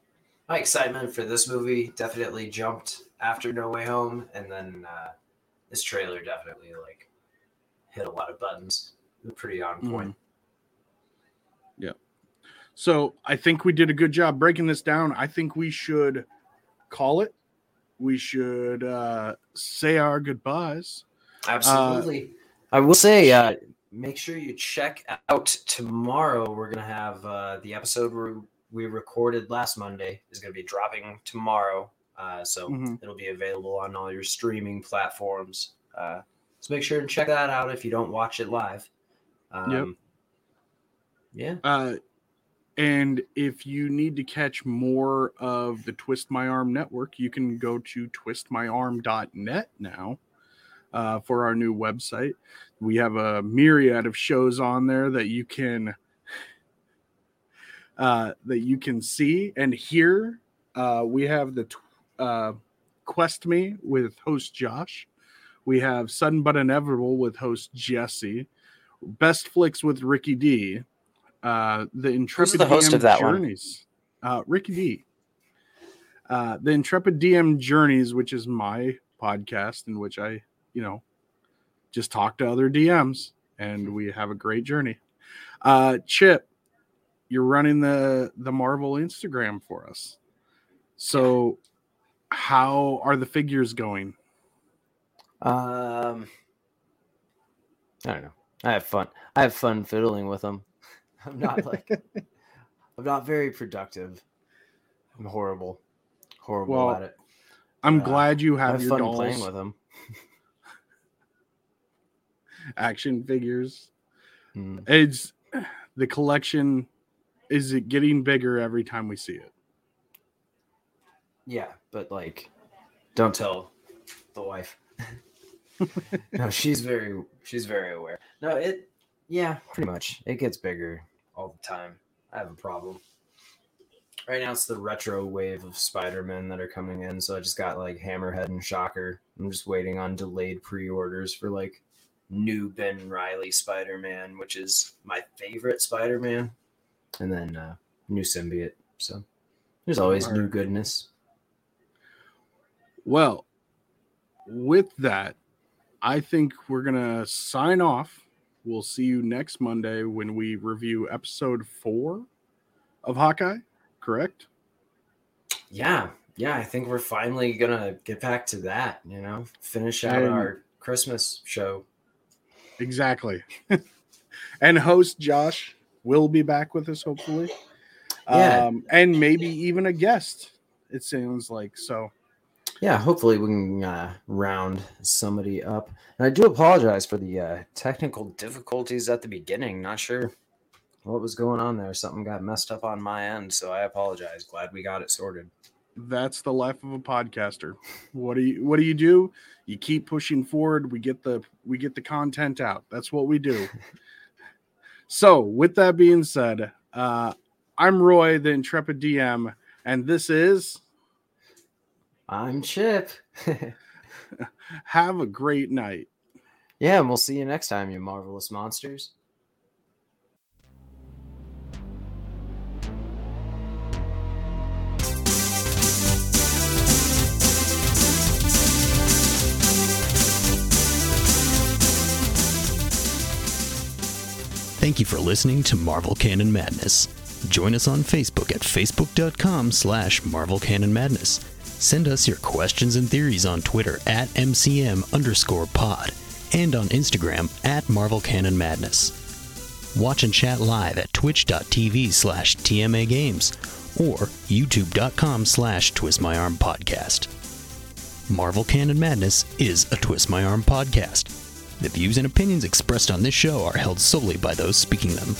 [0.52, 5.12] my excitement for this movie definitely jumped after No Way Home, and then uh,
[5.70, 7.08] this trailer definitely like
[7.88, 8.92] hit a lot of buttons.
[9.34, 10.14] Pretty on point.
[11.80, 11.94] Mhm.
[12.74, 15.14] So I think we did a good job breaking this down.
[15.16, 16.26] I think we should
[16.90, 17.34] call it.
[17.98, 21.04] We should uh, say our goodbyes.
[21.48, 22.30] Absolutely.
[22.72, 23.56] I will say, uh,
[23.90, 26.50] make sure you check out tomorrow.
[26.50, 28.42] We're gonna have uh, the episode we
[28.72, 31.90] we recorded last Monday is gonna be dropping tomorrow.
[32.16, 32.98] Uh, so Mhm.
[33.02, 35.74] it'll be available on all your streaming platforms.
[35.96, 36.22] Uh,
[36.60, 38.88] so make sure and check that out if you don't watch it live.
[39.50, 39.96] Um,
[41.34, 41.56] Yeah.
[41.64, 41.96] Uh,
[42.76, 47.58] and if you need to catch more of the Twist My Arm network, you can
[47.58, 50.18] go to twistmyarm.net now
[50.92, 52.34] uh, for our new website.
[52.80, 55.94] We have a myriad of shows on there that you can
[58.02, 60.40] uh, that you can see and hear.
[60.74, 61.68] Uh, we have the
[62.18, 62.52] uh,
[63.04, 65.06] Quest Me with host Josh.
[65.66, 68.48] We have Sudden but Inevitable with host Jesse.
[69.00, 70.80] Best Flicks with Ricky D.
[71.44, 73.56] Uh, the Intrepid the host DM of that one?
[74.20, 75.04] Uh, Ricky D.
[76.28, 80.42] Uh, the Intrepid DM Journeys, which is my podcast in which I,
[80.74, 81.02] you know,
[81.92, 83.30] just talk to other DMs
[83.60, 84.98] and we have a great journey.
[85.60, 86.48] Uh, Chip,
[87.32, 90.18] you're running the the Marvel Instagram for us.
[90.96, 91.58] So,
[92.30, 94.14] how are the figures going?
[95.40, 96.26] Um,
[98.06, 98.32] I don't know.
[98.64, 99.08] I have fun.
[99.34, 100.62] I have fun fiddling with them.
[101.26, 101.88] I'm not like
[102.98, 104.22] I'm not very productive.
[105.18, 105.80] I'm horrible,
[106.38, 107.16] horrible Well, at it.
[107.82, 109.74] I'm Uh, glad you have, have your fun dolls, playing with them.
[112.76, 113.90] action figures.
[114.54, 114.86] Mm.
[114.86, 115.32] It's
[115.96, 116.86] the collection.
[117.52, 119.52] Is it getting bigger every time we see it?
[121.46, 122.48] Yeah, but like,
[123.14, 123.72] don't tell
[124.32, 124.78] the wife.
[126.32, 128.18] no, she's very she's very aware.
[128.40, 128.88] No, it
[129.28, 130.22] yeah, pretty much.
[130.24, 131.02] It gets bigger
[131.36, 131.96] all the time.
[132.32, 133.00] I have a problem.
[134.26, 137.58] Right now it's the retro wave of Spider-Man that are coming in, so I just
[137.58, 139.20] got like Hammerhead and Shocker.
[139.38, 141.82] I'm just waiting on delayed pre-orders for like
[142.30, 146.50] new Ben Reilly Spider-Man, which is my favorite Spider-Man,
[147.20, 147.74] and then uh
[148.08, 148.72] new symbiote.
[148.98, 149.24] So
[149.84, 151.08] there's always new goodness.
[153.04, 153.46] Well,
[154.46, 155.36] with that,
[156.00, 158.26] I think we're gonna sign off.
[158.64, 162.22] We'll see you next Monday when we review episode four
[163.02, 163.58] of Hawkeye.
[164.00, 164.46] Correct?
[165.70, 169.00] Yeah, yeah, I think we're finally gonna get back to that.
[169.04, 171.84] You know, finish out And- our Christmas show.
[172.78, 173.42] Exactly.
[174.60, 177.50] and host Josh will be back with us hopefully.
[178.28, 178.66] Yeah.
[178.66, 180.50] Um, and maybe even a guest.
[180.90, 182.12] It sounds like so.
[182.80, 185.88] Yeah, hopefully we can uh, round somebody up.
[186.18, 189.80] And I do apologize for the uh, technical difficulties at the beginning.
[189.80, 190.32] Not sure
[191.04, 191.94] what was going on there.
[191.94, 194.44] Something got messed up on my end, so I apologize.
[194.44, 195.50] Glad we got it sorted.
[195.96, 197.74] That's the life of a podcaster.
[198.12, 199.32] What do you what do you do?
[199.66, 200.90] You keep pushing forward.
[200.90, 202.84] We get the we get the content out.
[202.90, 203.68] That's what we do.
[205.14, 207.34] so, with that being said, uh,
[207.76, 209.54] I'm Roy, the intrepid DM,
[209.84, 210.80] and this is
[212.26, 213.10] I'm Chip.
[214.84, 216.08] have a great night.
[216.80, 219.10] yeah, and we'll see you next time, you marvelous monsters.
[234.82, 237.06] Thank you for listening to Marvel Canon Madness.
[237.48, 241.38] Join us on Facebook at facebook.com slash Marvel Canon Madness.
[241.62, 246.10] Send us your questions and theories on Twitter at MCM underscore pod
[246.52, 249.94] and on Instagram at Marvel Canon Madness.
[249.96, 253.52] Watch and chat live at twitch.tv slash TMA Games
[254.00, 257.28] or youtube.com slash Twist My Arm Podcast.
[258.28, 261.41] Marvel Canon Madness is a Twist My Arm podcast.
[261.82, 265.34] The views and opinions expressed on this show are held solely by those speaking them.